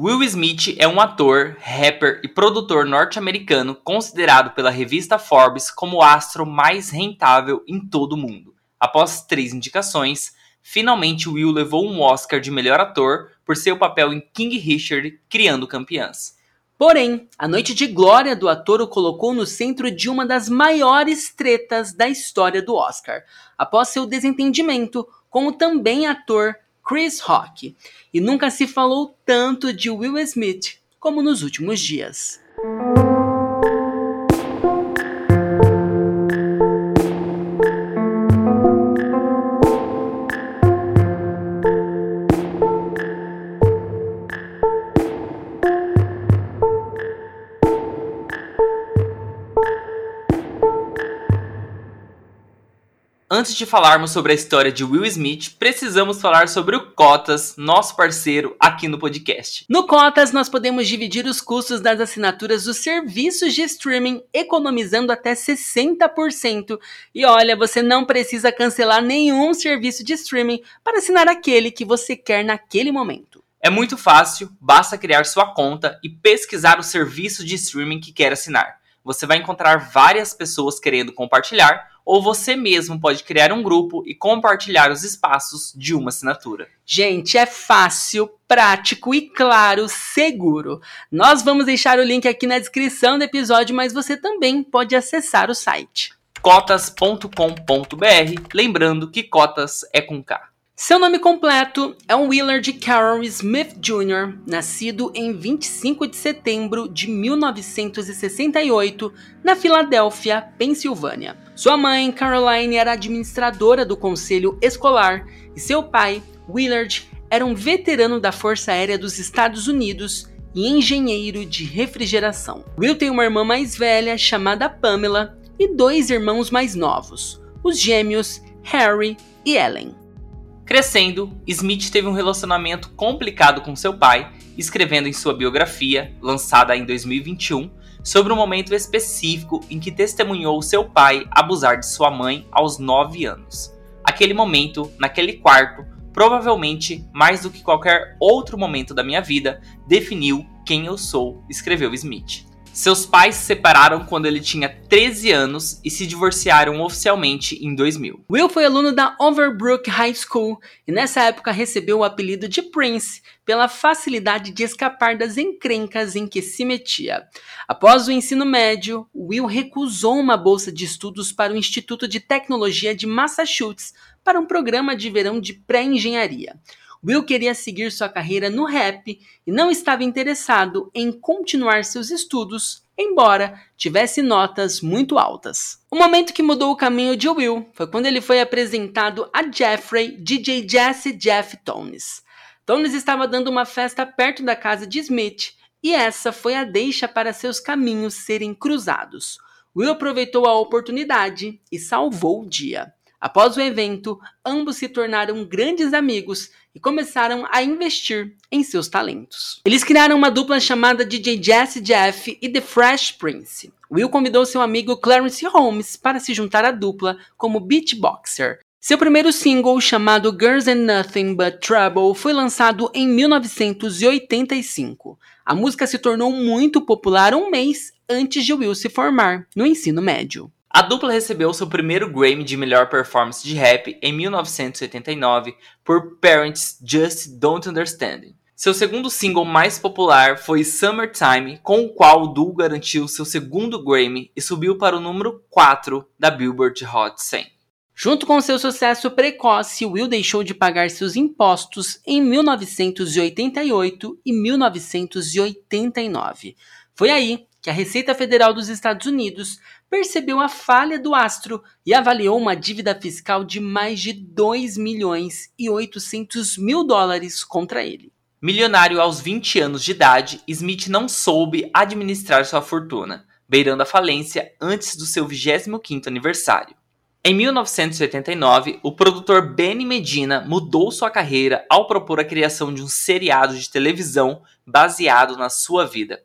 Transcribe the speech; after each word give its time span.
Will 0.00 0.22
Smith 0.22 0.76
é 0.78 0.86
um 0.86 1.00
ator, 1.00 1.56
rapper 1.58 2.20
e 2.22 2.28
produtor 2.28 2.86
norte-americano 2.86 3.74
considerado 3.74 4.54
pela 4.54 4.70
revista 4.70 5.18
Forbes 5.18 5.72
como 5.72 5.96
o 5.96 6.02
astro 6.02 6.46
mais 6.46 6.88
rentável 6.88 7.64
em 7.66 7.80
todo 7.80 8.12
o 8.12 8.16
mundo. 8.16 8.54
Após 8.78 9.22
três 9.22 9.52
indicações, 9.52 10.32
finalmente 10.62 11.28
Will 11.28 11.50
levou 11.50 11.84
um 11.84 12.00
Oscar 12.00 12.38
de 12.38 12.48
melhor 12.48 12.78
ator 12.78 13.32
por 13.44 13.56
seu 13.56 13.76
papel 13.76 14.12
em 14.12 14.20
King 14.32 14.56
Richard, 14.56 15.20
Criando 15.28 15.66
Campeãs. 15.66 16.36
Porém, 16.78 17.28
a 17.36 17.48
noite 17.48 17.74
de 17.74 17.88
glória 17.88 18.36
do 18.36 18.48
ator 18.48 18.80
o 18.80 18.86
colocou 18.86 19.34
no 19.34 19.44
centro 19.44 19.90
de 19.90 20.08
uma 20.08 20.24
das 20.24 20.48
maiores 20.48 21.34
tretas 21.34 21.92
da 21.92 22.08
história 22.08 22.62
do 22.62 22.76
Oscar, 22.76 23.24
após 23.58 23.88
seu 23.88 24.06
desentendimento 24.06 25.04
com 25.28 25.48
o 25.48 25.52
também 25.52 26.06
ator 26.06 26.54
Chris 26.88 27.20
Rock. 27.20 27.76
E 28.12 28.20
nunca 28.20 28.50
se 28.50 28.66
falou 28.66 29.14
tanto 29.26 29.72
de 29.74 29.90
Will 29.90 30.16
Smith 30.26 30.78
como 30.98 31.22
nos 31.22 31.42
últimos 31.42 31.78
dias. 31.78 32.40
Antes 53.38 53.54
de 53.54 53.64
falarmos 53.64 54.10
sobre 54.10 54.32
a 54.32 54.34
história 54.34 54.72
de 54.72 54.82
Will 54.82 55.04
Smith, 55.04 55.54
precisamos 55.60 56.20
falar 56.20 56.48
sobre 56.48 56.74
o 56.74 56.90
Cotas, 56.90 57.54
nosso 57.56 57.94
parceiro 57.94 58.56
aqui 58.58 58.88
no 58.88 58.98
podcast. 58.98 59.64
No 59.68 59.86
Cotas, 59.86 60.32
nós 60.32 60.48
podemos 60.48 60.88
dividir 60.88 61.24
os 61.24 61.40
custos 61.40 61.80
das 61.80 62.00
assinaturas 62.00 62.64
dos 62.64 62.78
serviços 62.78 63.54
de 63.54 63.62
streaming, 63.62 64.20
economizando 64.34 65.12
até 65.12 65.34
60%. 65.34 66.80
E 67.14 67.24
olha, 67.24 67.54
você 67.54 67.80
não 67.80 68.04
precisa 68.04 68.50
cancelar 68.50 69.00
nenhum 69.00 69.54
serviço 69.54 70.02
de 70.02 70.14
streaming 70.14 70.60
para 70.82 70.98
assinar 70.98 71.28
aquele 71.28 71.70
que 71.70 71.84
você 71.84 72.16
quer 72.16 72.44
naquele 72.44 72.90
momento. 72.90 73.40
É 73.60 73.70
muito 73.70 73.96
fácil, 73.96 74.50
basta 74.60 74.98
criar 74.98 75.22
sua 75.22 75.54
conta 75.54 75.96
e 76.02 76.08
pesquisar 76.08 76.80
o 76.80 76.82
serviço 76.82 77.44
de 77.44 77.54
streaming 77.54 78.00
que 78.00 78.10
quer 78.12 78.32
assinar. 78.32 78.78
Você 79.04 79.26
vai 79.26 79.38
encontrar 79.38 79.76
várias 79.76 80.34
pessoas 80.34 80.80
querendo 80.80 81.12
compartilhar 81.12 81.88
ou 82.08 82.22
você 82.22 82.56
mesmo 82.56 82.98
pode 82.98 83.22
criar 83.22 83.52
um 83.52 83.62
grupo 83.62 84.02
e 84.06 84.14
compartilhar 84.14 84.90
os 84.90 85.04
espaços 85.04 85.74
de 85.76 85.94
uma 85.94 86.08
assinatura. 86.08 86.66
Gente, 86.86 87.36
é 87.36 87.44
fácil, 87.44 88.30
prático 88.48 89.14
e 89.14 89.28
claro, 89.28 89.86
seguro. 89.90 90.80
Nós 91.12 91.42
vamos 91.42 91.66
deixar 91.66 91.98
o 91.98 92.02
link 92.02 92.26
aqui 92.26 92.46
na 92.46 92.58
descrição 92.58 93.18
do 93.18 93.24
episódio, 93.24 93.76
mas 93.76 93.92
você 93.92 94.16
também 94.16 94.62
pode 94.62 94.96
acessar 94.96 95.50
o 95.50 95.54
site 95.54 96.16
cotas.com.br, 96.40 97.28
lembrando 98.54 99.10
que 99.10 99.24
cotas 99.24 99.80
é 99.92 100.00
com 100.00 100.22
K. 100.22 100.48
Seu 100.80 100.96
nome 100.96 101.18
completo 101.18 101.96
é 102.06 102.14
Willard 102.14 102.72
Carroll 102.74 103.24
Smith 103.24 103.76
Jr., 103.80 104.38
nascido 104.46 105.10
em 105.12 105.36
25 105.36 106.06
de 106.06 106.14
setembro 106.14 106.88
de 106.88 107.10
1968, 107.10 109.12
na 109.42 109.56
Filadélfia, 109.56 110.40
Pensilvânia. 110.56 111.36
Sua 111.56 111.76
mãe, 111.76 112.12
Caroline, 112.12 112.76
era 112.76 112.92
administradora 112.92 113.84
do 113.84 113.96
conselho 113.96 114.56
escolar 114.62 115.26
e 115.56 115.58
seu 115.58 115.82
pai, 115.82 116.22
Willard, 116.48 117.10
era 117.28 117.44
um 117.44 117.56
veterano 117.56 118.20
da 118.20 118.30
Força 118.30 118.70
Aérea 118.70 118.96
dos 118.96 119.18
Estados 119.18 119.66
Unidos 119.66 120.30
e 120.54 120.68
engenheiro 120.68 121.44
de 121.44 121.64
refrigeração. 121.64 122.64
Will 122.78 122.94
tem 122.94 123.10
uma 123.10 123.24
irmã 123.24 123.42
mais 123.42 123.76
velha 123.76 124.16
chamada 124.16 124.70
Pamela 124.70 125.36
e 125.58 125.74
dois 125.74 126.08
irmãos 126.08 126.52
mais 126.52 126.76
novos, 126.76 127.42
os 127.64 127.80
gêmeos 127.80 128.40
Harry 128.62 129.16
e 129.44 129.56
Ellen. 129.56 129.92
Crescendo, 130.68 131.32
Smith 131.46 131.90
teve 131.90 132.06
um 132.08 132.12
relacionamento 132.12 132.90
complicado 132.90 133.62
com 133.62 133.74
seu 133.74 133.96
pai, 133.96 134.30
escrevendo 134.54 135.08
em 135.08 135.14
sua 135.14 135.32
biografia, 135.32 136.14
lançada 136.20 136.76
em 136.76 136.84
2021, 136.84 137.70
sobre 138.04 138.34
um 138.34 138.36
momento 138.36 138.74
específico 138.74 139.64
em 139.70 139.80
que 139.80 139.90
testemunhou 139.90 140.60
seu 140.60 140.84
pai 140.84 141.26
abusar 141.30 141.80
de 141.80 141.86
sua 141.86 142.10
mãe 142.10 142.46
aos 142.52 142.78
9 142.78 143.24
anos. 143.24 143.74
Aquele 144.04 144.34
momento, 144.34 144.92
naquele 144.98 145.38
quarto, 145.38 145.86
provavelmente 146.12 147.02
mais 147.14 147.40
do 147.40 147.50
que 147.50 147.62
qualquer 147.62 148.18
outro 148.20 148.58
momento 148.58 148.92
da 148.92 149.02
minha 149.02 149.22
vida, 149.22 149.62
definiu 149.86 150.44
quem 150.66 150.84
eu 150.84 150.98
sou, 150.98 151.42
escreveu 151.48 151.94
Smith. 151.94 152.44
Seus 152.78 153.04
pais 153.04 153.34
se 153.34 153.44
separaram 153.44 154.04
quando 154.04 154.26
ele 154.26 154.38
tinha 154.38 154.68
13 154.68 155.32
anos 155.32 155.80
e 155.84 155.90
se 155.90 156.06
divorciaram 156.06 156.80
oficialmente 156.80 157.56
em 157.56 157.74
2000. 157.74 158.24
Will 158.30 158.48
foi 158.48 158.64
aluno 158.64 158.92
da 158.92 159.16
Overbrook 159.18 159.90
High 159.90 160.14
School 160.14 160.60
e 160.86 160.92
nessa 160.92 161.22
época 161.22 161.50
recebeu 161.50 161.98
o 161.98 162.04
apelido 162.04 162.48
de 162.48 162.62
Prince 162.62 163.20
pela 163.44 163.66
facilidade 163.66 164.52
de 164.52 164.62
escapar 164.62 165.18
das 165.18 165.36
encrencas 165.36 166.14
em 166.14 166.28
que 166.28 166.40
se 166.40 166.64
metia. 166.64 167.26
Após 167.66 168.06
o 168.06 168.12
ensino 168.12 168.46
médio, 168.46 169.08
Will 169.12 169.46
recusou 169.46 170.14
uma 170.14 170.36
bolsa 170.36 170.70
de 170.70 170.84
estudos 170.84 171.32
para 171.32 171.52
o 171.52 171.56
Instituto 171.56 172.06
de 172.06 172.20
Tecnologia 172.20 172.94
de 172.94 173.08
Massachusetts 173.08 173.92
para 174.22 174.38
um 174.38 174.46
programa 174.46 174.94
de 174.94 175.10
verão 175.10 175.40
de 175.40 175.52
pré-engenharia. 175.52 176.54
Will 177.06 177.22
queria 177.22 177.54
seguir 177.54 177.92
sua 177.92 178.08
carreira 178.08 178.50
no 178.50 178.64
rap 178.64 179.20
e 179.46 179.52
não 179.52 179.70
estava 179.70 180.02
interessado 180.02 180.90
em 180.94 181.12
continuar 181.12 181.84
seus 181.84 182.10
estudos, 182.10 182.82
embora 182.98 183.60
tivesse 183.76 184.20
notas 184.20 184.80
muito 184.80 185.18
altas. 185.18 185.78
O 185.90 185.96
momento 185.96 186.32
que 186.32 186.42
mudou 186.42 186.72
o 186.72 186.76
caminho 186.76 187.16
de 187.16 187.28
Will 187.28 187.68
foi 187.72 187.86
quando 187.86 188.06
ele 188.06 188.20
foi 188.20 188.40
apresentado 188.40 189.30
a 189.32 189.48
Jeffrey 189.50 190.16
DJ 190.16 190.68
Jesse 190.68 191.12
Jeff 191.12 191.56
Tones. 191.64 192.22
Tones 192.66 192.92
estava 192.92 193.28
dando 193.28 193.48
uma 193.48 193.64
festa 193.64 194.04
perto 194.04 194.42
da 194.42 194.56
casa 194.56 194.86
de 194.86 194.98
Smith 194.98 195.52
e 195.82 195.94
essa 195.94 196.32
foi 196.32 196.54
a 196.54 196.64
deixa 196.64 197.06
para 197.06 197.32
seus 197.32 197.60
caminhos 197.60 198.14
serem 198.14 198.52
cruzados. 198.52 199.38
Will 199.76 199.92
aproveitou 199.92 200.46
a 200.46 200.58
oportunidade 200.58 201.60
e 201.70 201.78
salvou 201.78 202.42
o 202.42 202.48
dia. 202.48 202.92
Após 203.20 203.56
o 203.56 203.60
evento, 203.60 204.18
ambos 204.44 204.76
se 204.76 204.88
tornaram 204.88 205.44
grandes 205.44 205.92
amigos 205.92 206.50
e 206.74 206.80
começaram 206.80 207.46
a 207.50 207.62
investir 207.62 208.34
em 208.50 208.62
seus 208.62 208.88
talentos. 208.88 209.60
Eles 209.64 209.84
criaram 209.84 210.16
uma 210.16 210.30
dupla 210.30 210.60
chamada 210.60 211.04
DJ 211.04 211.42
Jesse 211.42 211.80
Jeff 211.80 212.38
e 212.40 212.48
The 212.48 212.60
Fresh 212.60 213.12
Prince. 213.12 213.72
Will 213.90 214.08
convidou 214.08 214.44
seu 214.44 214.60
amigo 214.60 214.96
Clarence 214.96 215.44
Holmes 215.46 215.96
para 215.96 216.20
se 216.20 216.34
juntar 216.34 216.64
à 216.64 216.70
dupla 216.70 217.18
como 217.36 217.60
beatboxer. 217.60 218.60
Seu 218.80 218.96
primeiro 218.96 219.32
single, 219.32 219.80
chamado 219.80 220.30
Girls 220.30 220.70
and 220.70 220.84
Nothing 220.84 221.34
But 221.34 221.58
Trouble, 221.60 222.14
foi 222.14 222.32
lançado 222.32 222.88
em 222.94 223.08
1985. 223.08 225.18
A 225.44 225.54
música 225.54 225.86
se 225.86 225.98
tornou 225.98 226.30
muito 226.30 226.80
popular 226.80 227.34
um 227.34 227.50
mês 227.50 227.92
antes 228.08 228.46
de 228.46 228.52
Will 228.52 228.76
se 228.76 228.88
formar 228.88 229.48
no 229.56 229.66
ensino 229.66 230.00
médio. 230.00 230.48
A 230.70 230.82
dupla 230.82 231.10
recebeu 231.10 231.50
seu 231.54 231.66
primeiro 231.66 232.12
Grammy 232.12 232.44
de 232.44 232.54
melhor 232.54 232.90
performance 232.90 233.42
de 233.42 233.54
rap 233.54 233.98
em 234.02 234.12
1989 234.12 235.56
por 235.82 236.18
Parents 236.18 236.78
Just 236.84 237.38
Don't 237.38 237.66
Understand. 237.66 238.34
Seu 238.54 238.74
segundo 238.74 239.08
single 239.08 239.46
mais 239.46 239.78
popular 239.78 240.36
foi 240.36 240.62
Summertime, 240.64 241.58
com 241.62 241.86
o 241.86 241.94
qual 241.94 242.24
o 242.24 242.28
duo 242.28 242.52
garantiu 242.52 243.08
seu 243.08 243.24
segundo 243.24 243.82
Grammy 243.82 244.30
e 244.36 244.42
subiu 244.42 244.76
para 244.76 244.94
o 244.96 245.00
número 245.00 245.42
4 245.48 246.06
da 246.18 246.30
Billboard 246.30 246.84
Hot 246.84 247.22
100. 247.22 247.46
Junto 247.94 248.26
com 248.26 248.38
seu 248.40 248.58
sucesso 248.58 249.10
precoce, 249.10 249.86
Will 249.86 250.06
deixou 250.06 250.44
de 250.44 250.54
pagar 250.54 250.90
seus 250.90 251.16
impostos 251.16 251.98
em 252.06 252.20
1988 252.20 254.20
e 254.24 254.32
1989. 254.32 256.54
Foi 256.94 257.10
aí 257.10 257.47
que 257.68 257.70
a 257.70 257.74
Receita 257.74 258.14
Federal 258.14 258.54
dos 258.54 258.70
Estados 258.70 259.06
Unidos 259.06 259.60
percebeu 259.90 260.40
a 260.40 260.48
falha 260.48 260.98
do 260.98 261.14
astro 261.14 261.62
e 261.84 261.92
avaliou 261.92 262.38
uma 262.38 262.56
dívida 262.56 262.98
fiscal 262.98 263.44
de 263.44 263.60
mais 263.60 264.00
de 264.00 264.14
2 264.14 264.78
milhões 264.78 265.52
e 265.58 265.68
800 265.68 266.56
mil 266.56 266.82
dólares 266.82 267.44
contra 267.44 267.84
ele. 267.84 268.10
Milionário 268.40 269.02
aos 269.02 269.20
20 269.20 269.60
anos 269.60 269.84
de 269.84 269.90
idade, 269.90 270.40
Smith 270.48 270.86
não 270.86 271.06
soube 271.06 271.70
administrar 271.74 272.46
sua 272.46 272.62
fortuna, 272.62 273.26
beirando 273.46 273.82
a 273.82 273.86
falência 273.86 274.50
antes 274.58 274.96
do 274.96 275.04
seu 275.04 275.28
25º 275.28 276.06
aniversário. 276.06 276.74
Em 277.22 277.34
1989, 277.34 278.80
o 278.82 278.92
produtor 278.92 279.54
Benny 279.54 279.84
Medina 279.84 280.40
mudou 280.40 280.90
sua 280.90 281.10
carreira 281.10 281.66
ao 281.68 281.86
propor 281.86 282.18
a 282.18 282.24
criação 282.24 282.72
de 282.72 282.80
um 282.80 282.88
seriado 282.88 283.58
de 283.58 283.68
televisão 283.68 284.40
baseado 284.66 285.36
na 285.36 285.50
sua 285.50 285.84
vida. 285.84 286.22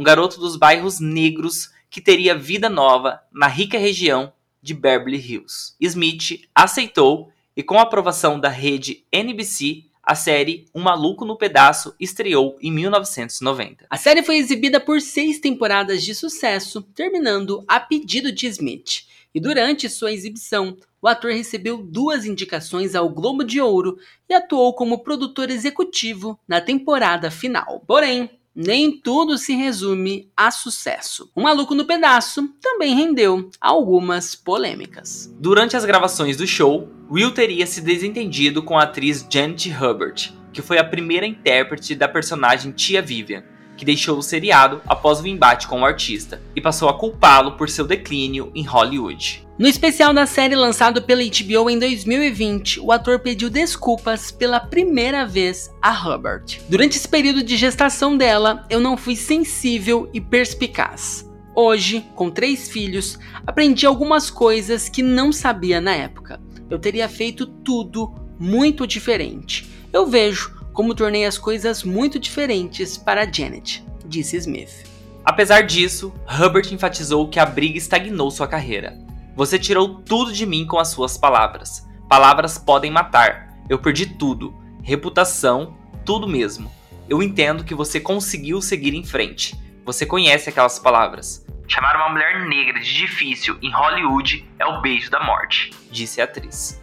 Um 0.00 0.02
garoto 0.02 0.40
dos 0.40 0.56
bairros 0.56 0.98
negros 0.98 1.68
que 1.90 2.00
teria 2.00 2.34
vida 2.34 2.70
nova 2.70 3.20
na 3.30 3.46
rica 3.46 3.76
região 3.76 4.32
de 4.62 4.72
Beverly 4.72 5.18
Hills. 5.18 5.74
Smith 5.78 6.48
aceitou 6.54 7.30
e, 7.54 7.62
com 7.62 7.78
a 7.78 7.82
aprovação 7.82 8.40
da 8.40 8.48
rede 8.48 9.04
NBC, 9.12 9.84
a 10.02 10.14
série 10.14 10.64
Um 10.74 10.80
Maluco 10.80 11.26
no 11.26 11.36
Pedaço 11.36 11.94
estreou 12.00 12.56
em 12.62 12.72
1990. 12.72 13.84
A 13.90 13.96
série 13.98 14.22
foi 14.22 14.38
exibida 14.38 14.80
por 14.80 15.02
seis 15.02 15.38
temporadas 15.38 16.02
de 16.02 16.14
sucesso, 16.14 16.80
terminando 16.80 17.62
a 17.68 17.78
pedido 17.78 18.32
de 18.32 18.46
Smith. 18.46 19.04
E 19.34 19.38
durante 19.38 19.86
sua 19.90 20.12
exibição, 20.12 20.78
o 21.02 21.08
ator 21.08 21.32
recebeu 21.32 21.76
duas 21.76 22.24
indicações 22.24 22.94
ao 22.94 23.10
Globo 23.10 23.44
de 23.44 23.60
Ouro 23.60 23.98
e 24.26 24.32
atuou 24.32 24.72
como 24.72 25.02
produtor 25.02 25.50
executivo 25.50 26.40
na 26.48 26.58
temporada 26.58 27.30
final. 27.30 27.84
Porém, 27.86 28.39
nem 28.66 28.92
tudo 28.92 29.38
se 29.38 29.54
resume 29.54 30.30
a 30.36 30.50
sucesso. 30.50 31.30
O 31.34 31.40
Maluco 31.40 31.74
no 31.74 31.86
Pedaço 31.86 32.46
também 32.60 32.94
rendeu 32.94 33.48
algumas 33.58 34.34
polêmicas. 34.34 35.34
Durante 35.38 35.76
as 35.76 35.84
gravações 35.86 36.36
do 36.36 36.46
show, 36.46 36.86
Will 37.10 37.32
teria 37.32 37.66
se 37.66 37.80
desentendido 37.80 38.62
com 38.62 38.78
a 38.78 38.82
atriz 38.82 39.26
Janet 39.28 39.70
Hubbard, 39.70 40.36
que 40.52 40.60
foi 40.60 40.76
a 40.76 40.84
primeira 40.84 41.26
intérprete 41.26 41.94
da 41.94 42.06
personagem 42.06 42.72
Tia 42.72 43.00
Vivian, 43.00 43.42
que 43.80 43.84
deixou 43.86 44.18
o 44.18 44.22
seriado 44.22 44.82
após 44.86 45.20
o 45.20 45.26
embate 45.26 45.66
com 45.66 45.80
o 45.80 45.86
artista 45.86 46.38
e 46.54 46.60
passou 46.60 46.86
a 46.90 46.92
culpá-lo 46.92 47.52
por 47.52 47.70
seu 47.70 47.86
declínio 47.86 48.52
em 48.54 48.62
Hollywood. 48.62 49.48
No 49.58 49.66
especial 49.66 50.12
da 50.12 50.26
série 50.26 50.54
lançado 50.54 51.00
pela 51.00 51.22
HBO 51.22 51.70
em 51.70 51.78
2020, 51.78 52.78
o 52.80 52.92
ator 52.92 53.20
pediu 53.20 53.48
desculpas 53.48 54.30
pela 54.30 54.60
primeira 54.60 55.24
vez 55.24 55.70
a 55.80 55.90
Hubbard. 55.92 56.60
Durante 56.68 56.98
esse 56.98 57.08
período 57.08 57.42
de 57.42 57.56
gestação 57.56 58.18
dela, 58.18 58.66
eu 58.68 58.80
não 58.80 58.98
fui 58.98 59.16
sensível 59.16 60.10
e 60.12 60.20
perspicaz. 60.20 61.26
Hoje, 61.56 62.04
com 62.14 62.30
três 62.30 62.68
filhos, 62.68 63.18
aprendi 63.46 63.86
algumas 63.86 64.28
coisas 64.28 64.90
que 64.90 65.02
não 65.02 65.32
sabia 65.32 65.80
na 65.80 65.94
época. 65.94 66.38
Eu 66.68 66.78
teria 66.78 67.08
feito 67.08 67.46
tudo 67.46 68.14
muito 68.38 68.86
diferente. 68.86 69.66
Eu 69.90 70.06
vejo 70.06 70.59
como 70.80 70.94
tornei 70.94 71.26
as 71.26 71.36
coisas 71.36 71.84
muito 71.84 72.18
diferentes 72.18 72.96
para 72.96 73.30
Janet, 73.30 73.84
disse 74.06 74.38
Smith. 74.38 74.86
Apesar 75.22 75.60
disso, 75.60 76.10
Hubbard 76.26 76.72
enfatizou 76.72 77.28
que 77.28 77.38
a 77.38 77.44
briga 77.44 77.76
estagnou 77.76 78.30
sua 78.30 78.48
carreira. 78.48 78.98
Você 79.36 79.58
tirou 79.58 79.96
tudo 79.96 80.32
de 80.32 80.46
mim 80.46 80.66
com 80.66 80.78
as 80.78 80.88
suas 80.88 81.18
palavras. 81.18 81.86
Palavras 82.08 82.56
podem 82.56 82.90
matar. 82.90 83.60
Eu 83.68 83.78
perdi 83.78 84.06
tudo. 84.06 84.54
Reputação, 84.82 85.76
tudo 86.02 86.26
mesmo. 86.26 86.72
Eu 87.10 87.22
entendo 87.22 87.62
que 87.62 87.74
você 87.74 88.00
conseguiu 88.00 88.62
seguir 88.62 88.94
em 88.94 89.04
frente. 89.04 89.54
Você 89.84 90.06
conhece 90.06 90.48
aquelas 90.48 90.78
palavras. 90.78 91.44
Chamar 91.68 91.94
uma 91.96 92.08
mulher 92.08 92.48
negra 92.48 92.80
de 92.80 92.94
difícil 92.94 93.58
em 93.60 93.70
Hollywood 93.70 94.48
é 94.58 94.64
o 94.64 94.80
beijo 94.80 95.10
da 95.10 95.22
morte, 95.22 95.72
disse 95.90 96.22
a 96.22 96.24
atriz. 96.24 96.80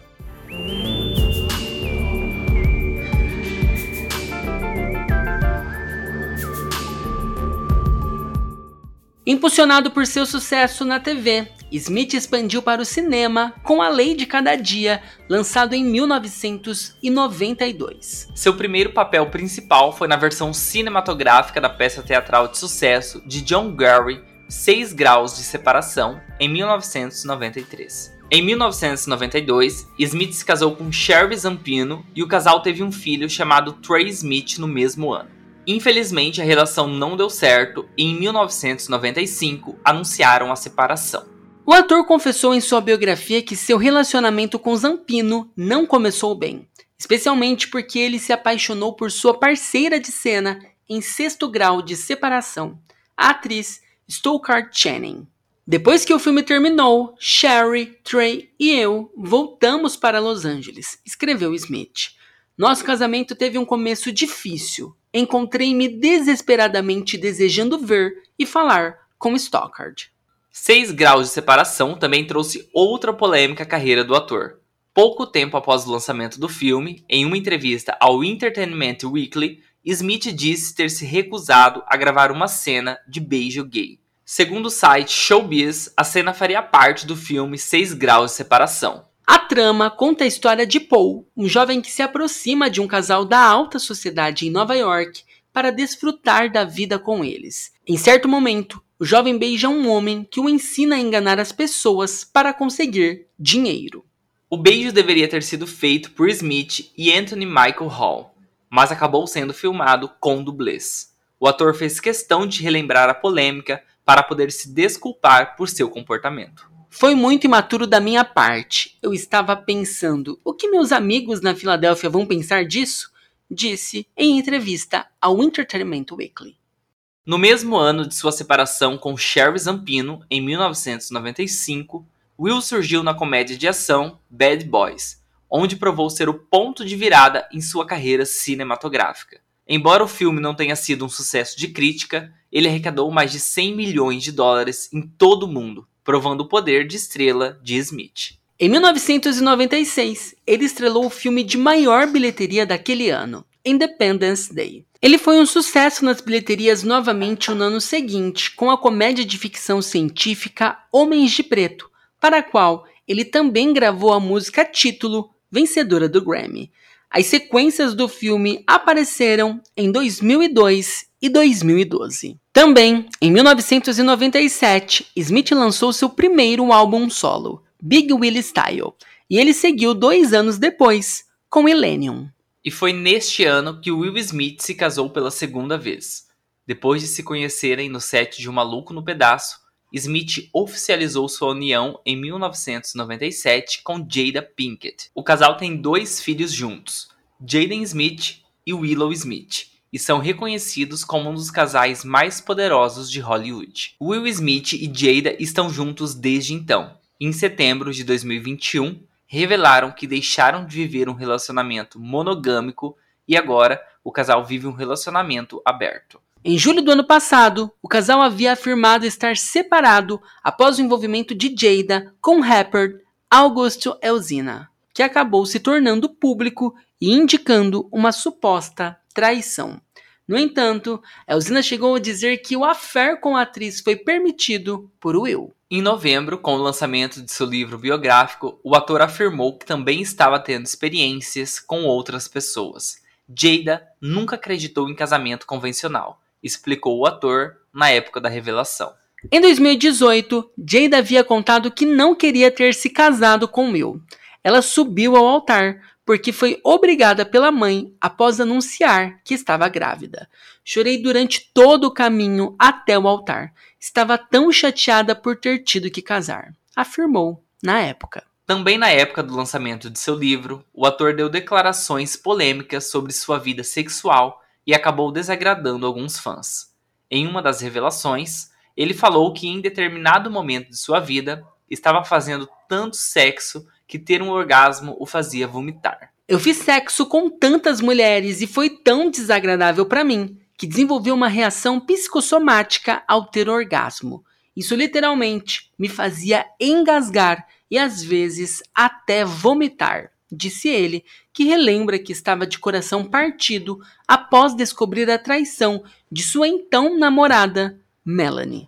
Impulsionado 9.27 9.91
por 9.91 10.07
seu 10.07 10.25
sucesso 10.25 10.83
na 10.85 11.00
TV, 11.01 11.50
Smith 11.69 12.13
expandiu 12.13 12.62
para 12.62 12.81
o 12.81 12.85
cinema 12.85 13.53
com 13.62 13.81
A 13.81 13.89
Lei 13.89 14.15
de 14.15 14.25
Cada 14.25 14.56
Dia, 14.56 15.03
lançado 15.27 15.74
em 15.74 15.83
1992. 15.83 18.29
Seu 18.33 18.53
primeiro 18.53 18.94
papel 18.94 19.29
principal 19.29 19.91
foi 19.91 20.07
na 20.07 20.15
versão 20.15 20.53
cinematográfica 20.53 21.59
da 21.59 21.68
peça 21.68 22.01
teatral 22.01 22.47
de 22.47 22.57
sucesso 22.57 23.21
de 23.27 23.41
John 23.41 23.75
Gary, 23.75 24.24
Seis 24.47 24.94
Graus 24.94 25.35
de 25.35 25.44
Separação, 25.44 26.21
em 26.39 26.47
1993. 26.47 28.15
Em 28.31 28.41
1992, 28.45 29.89
Smith 30.00 30.31
se 30.31 30.45
casou 30.45 30.74
com 30.74 30.89
Sherry 30.89 31.35
Zampino 31.35 32.06
e 32.15 32.24
o 32.24 32.29
casal 32.29 32.62
teve 32.62 32.81
um 32.81 32.94
filho 32.94 33.29
chamado 33.29 33.74
Trey 33.74 34.07
Smith 34.07 34.57
no 34.57 34.69
mesmo 34.69 35.13
ano. 35.13 35.35
Infelizmente, 35.67 36.41
a 36.41 36.45
relação 36.45 36.87
não 36.87 37.17
deu 37.17 37.29
certo 37.29 37.87
e 37.97 38.05
em 38.05 38.17
1995 38.17 39.77
anunciaram 39.83 40.49
a 40.49 40.55
separação. 40.55 41.27
O 41.65 41.73
ator 41.73 42.05
confessou 42.05 42.55
em 42.55 42.61
sua 42.61 42.79
biografia 42.79 43.41
que 43.41 43.53
seu 43.53 43.77
relacionamento 43.77 44.57
com 44.57 44.73
Zampino 44.73 45.51
não 45.57 45.85
começou 45.85 46.33
bem, 46.33 46.65
especialmente 46.97 47.67
porque 47.67 47.99
ele 47.99 48.17
se 48.17 48.31
apaixonou 48.31 48.93
por 48.93 49.11
sua 49.11 49.37
parceira 49.37 49.99
de 49.99 50.07
cena 50.07 50.61
em 50.87 51.01
sexto 51.01 51.49
grau 51.49 51.81
de 51.81 51.97
separação, 51.97 52.79
a 53.17 53.31
atriz 53.31 53.81
Stoker 54.09 54.69
Channing. 54.71 55.27
Depois 55.67 56.05
que 56.05 56.13
o 56.13 56.19
filme 56.19 56.41
terminou, 56.41 57.13
Sherry, 57.19 57.97
Trey 58.01 58.53
e 58.57 58.71
eu 58.71 59.11
voltamos 59.17 59.97
para 59.97 60.21
Los 60.21 60.45
Angeles, 60.45 60.97
escreveu 61.05 61.53
Smith. 61.53 62.15
Nosso 62.57 62.85
casamento 62.85 63.35
teve 63.35 63.57
um 63.57 63.65
começo 63.65 64.09
difícil, 64.09 64.95
encontrei-me 65.17 65.87
desesperadamente 65.87 67.17
desejando 67.17 67.77
ver 67.77 68.13
e 68.37 68.45
falar 68.45 68.97
com 69.17 69.35
Stockard. 69.35 70.11
Seis 70.51 70.91
graus 70.91 71.27
de 71.27 71.33
separação 71.33 71.95
também 71.95 72.25
trouxe 72.25 72.67
outra 72.73 73.13
polêmica 73.13 73.65
carreira 73.65 74.03
do 74.03 74.15
ator. 74.15 74.59
Pouco 74.93 75.27
tempo 75.27 75.55
após 75.55 75.85
o 75.85 75.91
lançamento 75.91 76.39
do 76.39 76.49
filme, 76.49 77.05
em 77.07 77.25
uma 77.25 77.37
entrevista 77.37 77.95
ao 77.99 78.23
Entertainment 78.23 78.97
Weekly, 79.03 79.61
Smith 79.85 80.33
disse 80.33 80.75
ter 80.75 80.89
se 80.89 81.05
recusado 81.05 81.83
a 81.87 81.95
gravar 81.95 82.31
uma 82.31 82.47
cena 82.47 82.97
de 83.07 83.19
beijo 83.19 83.63
gay. 83.63 83.99
Segundo 84.25 84.65
o 84.65 84.71
site 84.71 85.11
Showbiz, 85.11 85.93
a 85.95 86.03
cena 86.03 86.33
faria 86.33 86.61
parte 86.61 87.07
do 87.07 87.15
filme 87.15 87.57
Seis 87.57 87.93
Graus 87.93 88.31
de 88.31 88.37
Separação. 88.37 89.06
A 89.29 89.38
trama 89.38 89.91
conta 89.91 90.24
a 90.24 90.27
história 90.27 90.65
de 90.65 90.79
Paul, 90.79 91.27
um 91.35 91.50
jovem 91.50 91.81
que 91.81 91.91
se 91.91 92.01
aproxima 92.01 92.69
de 92.69 92.79
um 92.79 92.88
casal 92.88 93.25
da 93.25 93.38
alta 93.38 93.77
sociedade 93.77 94.47
em 94.47 94.50
Nova 94.50 94.74
York 94.74 95.21
para 95.51 95.69
desfrutar 95.69 96.50
da 96.50 96.63
vida 96.63 96.97
com 96.97 97.25
eles. 97.25 97.74
Em 97.85 97.97
certo 97.97 98.29
momento, 98.29 98.81
o 98.97 99.03
jovem 99.03 99.38
beija 99.38 99.68
um 99.68 99.89
homem 99.89 100.25
que 100.31 100.39
o 100.39 100.47
ensina 100.47 100.95
a 100.95 101.00
enganar 101.00 101.41
as 101.41 101.51
pessoas 101.51 102.24
para 102.24 102.53
conseguir 102.53 103.27
dinheiro. 103.38 104.06
O 104.50 104.56
beijo 104.56 104.94
deveria 104.94 105.27
ter 105.27 105.44
sido 105.44 105.68
feito 105.68 106.12
por 106.12 106.29
Smith 106.29 106.94
e 106.97 107.12
Anthony 107.12 107.45
Michael 107.45 107.88
Hall, 107.88 108.33
mas 108.69 108.94
acabou 108.94 109.27
sendo 109.27 109.53
filmado 109.53 110.09
com 110.21 110.41
dublês. 110.41 111.13
O 111.38 111.50
ator 111.50 111.75
fez 111.75 112.00
questão 112.00 112.47
de 112.47 112.63
relembrar 112.63 113.09
a 113.09 113.13
polêmica 113.13 113.83
para 114.06 114.24
poder 114.24 114.53
se 114.53 114.74
desculpar 114.74 115.57
por 115.57 115.68
seu 115.68 115.89
comportamento. 115.89 116.66
Foi 116.99 117.13
muito 117.13 117.45
imaturo 117.45 117.85
da 117.85 117.99
minha 117.99 118.25
parte. 118.25 118.97
Eu 119.03 119.13
estava 119.13 119.55
pensando: 119.55 120.41
o 120.44 120.51
que 120.51 120.67
meus 120.67 120.91
amigos 120.91 121.41
na 121.41 121.55
Filadélfia 121.55 122.09
vão 122.09 122.25
pensar 122.25 122.65
disso? 122.65 123.11
Disse 123.51 124.07
em 124.17 124.39
entrevista 124.39 125.05
ao 125.21 125.44
Entertainment 125.44 126.07
Weekly. 126.11 126.57
No 127.23 127.38
mesmo 127.38 127.75
ano 127.75 128.07
de 128.07 128.15
sua 128.15 128.31
separação 128.31 128.98
com 128.98 129.15
Sherry 129.15 129.60
Zampino, 129.60 130.25
em 130.27 130.41
1995, 130.41 132.03
Will 132.39 132.62
surgiu 132.63 133.03
na 133.03 133.13
comédia 133.13 133.55
de 133.55 133.67
ação 133.67 134.17
Bad 134.27 134.65
Boys, 134.65 135.22
onde 135.48 135.75
provou 135.75 136.10
ser 136.10 136.27
o 136.27 136.33
ponto 136.33 136.83
de 136.83 136.95
virada 136.95 137.48
em 137.53 137.62
sua 137.62 137.86
carreira 137.86 138.25
cinematográfica. 138.25 139.39
Embora 139.67 140.03
o 140.03 140.07
filme 140.07 140.41
não 140.41 140.55
tenha 140.55 140.75
sido 140.75 141.05
um 141.05 141.10
sucesso 141.10 141.60
de 141.60 141.67
crítica, 141.67 142.33
ele 142.51 142.67
arrecadou 142.67 143.12
mais 143.12 143.31
de 143.31 143.39
100 143.39 143.75
milhões 143.75 144.24
de 144.24 144.31
dólares 144.31 144.91
em 144.91 145.03
todo 145.03 145.43
o 145.43 145.48
mundo, 145.48 145.88
provando 146.07 146.39
o 146.39 146.47
poder 146.47 146.87
de 146.87 146.95
estrela 146.95 147.59
de 147.61 147.75
Smith. 147.75 148.37
Em 148.57 148.69
1996, 148.69 150.35
ele 150.47 150.63
estrelou 150.63 151.05
o 151.05 151.09
filme 151.09 151.43
de 151.43 151.57
maior 151.57 152.07
bilheteria 152.07 152.65
daquele 152.65 153.09
ano, 153.09 153.45
Independence 153.65 154.55
Day. 154.55 154.85
Ele 155.01 155.17
foi 155.17 155.37
um 155.37 155.45
sucesso 155.45 156.05
nas 156.05 156.21
bilheterias 156.21 156.81
novamente 156.81 157.51
no 157.51 157.61
ano 157.61 157.81
seguinte, 157.81 158.55
com 158.55 158.71
a 158.71 158.77
comédia 158.77 159.25
de 159.25 159.37
ficção 159.37 159.81
científica 159.81 160.79
Homens 160.93 161.31
de 161.31 161.43
Preto, 161.43 161.91
para 162.21 162.37
a 162.37 162.43
qual 162.43 162.85
ele 163.05 163.25
também 163.25 163.73
gravou 163.73 164.13
a 164.13 164.19
música 164.19 164.63
título, 164.63 165.29
vencedora 165.51 166.07
do 166.07 166.23
Grammy. 166.23 166.71
As 167.11 167.25
sequências 167.25 167.93
do 167.93 168.07
filme 168.07 168.63
apareceram 168.65 169.61
em 169.75 169.91
2002 169.91 171.06
e 171.21 171.29
2012. 171.29 172.39
Também, 172.53 173.07
em 173.21 173.31
1997, 173.31 175.07
Smith 175.15 175.51
lançou 175.51 175.91
seu 175.91 176.09
primeiro 176.09 176.71
álbum 176.71 177.09
solo, 177.09 177.63
Big 177.81 178.13
Willie 178.13 178.43
Style, 178.43 178.93
e 179.29 179.38
ele 179.38 179.53
seguiu 179.53 179.93
dois 179.93 180.33
anos 180.33 180.57
depois 180.57 181.25
com 181.50 181.67
Illenium. 181.67 182.29
E 182.63 182.71
foi 182.71 182.93
neste 182.93 183.43
ano 183.45 183.79
que 183.79 183.91
Will 183.91 184.17
Smith 184.17 184.62
se 184.62 184.75
casou 184.75 185.09
pela 185.09 185.31
segunda 185.31 185.77
vez. 185.77 186.27
Depois 186.65 187.01
de 187.01 187.07
se 187.07 187.24
conhecerem 187.24 187.89
no 187.89 188.01
set 188.01 188.41
de 188.41 188.50
Um 188.50 188.53
Maluco 188.53 188.93
no 188.93 189.03
Pedaço, 189.03 189.59
Smith 189.93 190.50
oficializou 190.51 191.29
sua 191.29 191.51
união 191.51 192.00
em 192.05 192.17
1997 192.17 193.81
com 193.83 194.05
Jada 194.09 194.41
Pinkett. 194.41 195.09
O 195.15 195.24
casal 195.24 195.55
tem 195.55 195.77
dois 195.77 196.21
filhos 196.21 196.51
juntos, 196.51 197.07
Jaden 197.39 197.81
Smith 197.83 198.41
e 198.65 198.74
Willow 198.74 199.13
Smith 199.13 199.76
e 199.91 200.00
são 200.00 200.20
reconhecidos 200.20 201.03
como 201.03 201.29
um 201.29 201.34
dos 201.34 201.50
casais 201.50 202.03
mais 202.03 202.41
poderosos 202.41 203.10
de 203.10 203.20
Hollywood. 203.20 203.96
Will 204.01 204.27
Smith 204.27 204.74
e 204.74 204.91
Jada 204.94 205.36
estão 205.39 205.70
juntos 205.70 206.13
desde 206.13 206.53
então. 206.53 206.91
Em 207.20 207.32
setembro 207.32 207.91
de 207.91 208.03
2021, 208.03 209.00
revelaram 209.25 209.91
que 209.91 210.08
deixaram 210.08 210.65
de 210.65 210.75
viver 210.75 211.10
um 211.10 211.13
relacionamento 211.13 212.00
monogâmico 212.00 212.98
e 213.27 213.36
agora 213.36 213.82
o 214.03 214.12
casal 214.12 214.46
vive 214.46 214.67
um 214.67 214.72
relacionamento 214.72 215.62
aberto. 215.65 216.20
Em 216.44 216.58
julho 216.58 216.82
do 216.82 216.91
ano 216.91 217.03
passado, 217.03 217.72
o 217.82 217.88
casal 217.88 218.22
havia 218.22 218.53
afirmado 218.53 219.06
estar 219.06 219.36
separado 219.36 220.22
após 220.41 220.77
o 220.77 220.82
envolvimento 220.82 221.36
de 221.36 221.53
Jada 221.53 222.13
com 222.22 222.38
o 222.38 222.41
rapper 222.41 223.01
Augusto 223.29 223.98
Elzina, 224.01 224.70
que 224.94 225.03
acabou 225.03 225.46
se 225.46 225.60
tornando 225.60 226.08
público 226.08 226.74
e 227.01 227.12
indicando 227.12 227.89
uma 227.91 228.13
suposta 228.13 228.98
traição. 229.17 229.81
No 230.27 230.38
entanto, 230.38 231.01
Elzina 231.27 231.63
chegou 231.63 231.95
a 231.95 232.00
dizer 232.00 232.38
que 232.38 232.55
o 232.55 232.63
affair 232.63 233.19
com 233.19 233.36
a 233.36 233.41
atriz 233.41 233.81
foi 233.81 233.95
permitido 233.95 234.91
por 235.00 235.15
Will. 235.15 235.51
Em 235.71 235.81
novembro, 235.81 236.38
com 236.38 236.53
o 236.53 236.62
lançamento 236.62 237.24
de 237.24 237.31
seu 237.31 237.47
livro 237.47 237.79
biográfico, 237.79 238.59
o 238.63 238.75
ator 238.75 239.01
afirmou 239.01 239.57
que 239.57 239.65
também 239.65 240.03
estava 240.03 240.39
tendo 240.39 240.67
experiências 240.67 241.59
com 241.59 241.86
outras 241.86 242.27
pessoas. 242.27 243.01
Jada 243.27 243.88
nunca 244.00 244.36
acreditou 244.36 244.88
em 244.88 244.93
casamento 244.93 245.47
convencional, 245.47 246.21
explicou 246.43 247.00
o 247.00 247.07
ator 247.07 247.57
na 247.74 247.89
época 247.89 248.21
da 248.21 248.29
revelação. 248.29 248.93
Em 249.31 249.41
2018, 249.41 250.51
Jada 250.63 251.00
havia 251.00 251.24
contado 251.24 251.71
que 251.71 251.88
não 251.88 252.13
queria 252.13 252.51
ter 252.51 252.75
se 252.75 252.91
casado 252.91 253.47
com 253.47 253.71
Will. 253.71 254.00
Ela 254.44 254.62
subiu 254.62 255.15
ao 255.15 255.27
altar 255.27 255.82
porque 256.06 256.32
foi 256.32 256.60
obrigada 256.63 257.25
pela 257.25 257.51
mãe 257.51 257.94
após 258.00 258.39
anunciar 258.39 259.20
que 259.25 259.34
estava 259.34 259.67
grávida. 259.67 260.29
Chorei 260.63 261.01
durante 261.01 261.51
todo 261.53 261.86
o 261.86 261.94
caminho 261.94 262.56
até 262.58 262.98
o 262.98 263.08
altar. 263.08 263.53
Estava 263.77 264.17
tão 264.17 264.51
chateada 264.51 265.13
por 265.13 265.36
ter 265.36 265.60
tido 265.63 265.91
que 265.91 266.01
casar, 266.01 266.53
afirmou 266.75 267.44
na 267.62 267.82
época. 267.82 268.24
Também 268.46 268.77
na 268.77 268.89
época 268.89 269.22
do 269.22 269.36
lançamento 269.36 269.89
de 269.89 270.00
seu 270.00 270.15
livro, 270.15 270.63
o 270.74 270.86
ator 270.86 271.13
deu 271.13 271.27
declarações 271.27 272.15
polêmicas 272.15 272.89
sobre 272.89 273.12
sua 273.12 273.38
vida 273.38 273.62
sexual 273.62 274.41
e 274.65 274.74
acabou 274.74 275.12
desagradando 275.12 275.86
alguns 275.86 276.17
fãs. 276.17 276.74
Em 277.12 277.27
uma 277.27 277.41
das 277.41 277.60
revelações, 277.60 278.50
ele 278.75 278.94
falou 278.94 279.34
que 279.34 279.48
em 279.48 279.60
determinado 279.60 280.32
momento 280.32 280.70
de 280.70 280.77
sua 280.77 281.01
vida 281.01 281.46
estava 281.70 282.06
fazendo 282.06 282.48
tanto 282.70 282.96
sexo 282.96 283.67
que 283.88 283.98
ter 283.98 284.22
um 284.22 284.29
orgasmo 284.29 284.96
o 285.00 285.06
fazia 285.06 285.48
vomitar. 285.48 286.12
Eu 286.27 286.39
fiz 286.39 286.58
sexo 286.58 287.06
com 287.06 287.29
tantas 287.29 287.79
mulheres 287.79 288.41
e 288.41 288.48
foi 288.48 288.70
tão 288.70 289.10
desagradável 289.10 289.86
para 289.86 290.03
mim 290.03 290.38
que 290.58 290.67
desenvolvi 290.67 291.12
uma 291.12 291.29
reação 291.29 291.79
psicossomática 291.79 293.03
ao 293.08 293.25
ter 293.25 293.48
orgasmo. 293.48 294.25
Isso 294.56 294.75
literalmente 294.75 295.72
me 295.77 295.88
fazia 295.88 296.46
engasgar 296.60 297.48
e 297.70 297.77
às 297.77 298.03
vezes 298.03 298.63
até 298.74 299.24
vomitar, 299.24 300.12
disse 300.32 300.67
ele, 300.67 301.06
que 301.32 301.44
relembra 301.44 302.00
que 302.00 302.12
estava 302.12 302.48
de 302.48 302.58
coração 302.58 303.06
partido 303.06 303.79
após 304.08 304.56
descobrir 304.56 305.10
a 305.12 305.20
traição 305.20 305.84
de 306.12 306.24
sua 306.24 306.48
então 306.48 306.98
namorada, 306.98 307.79
Melanie. 308.03 308.67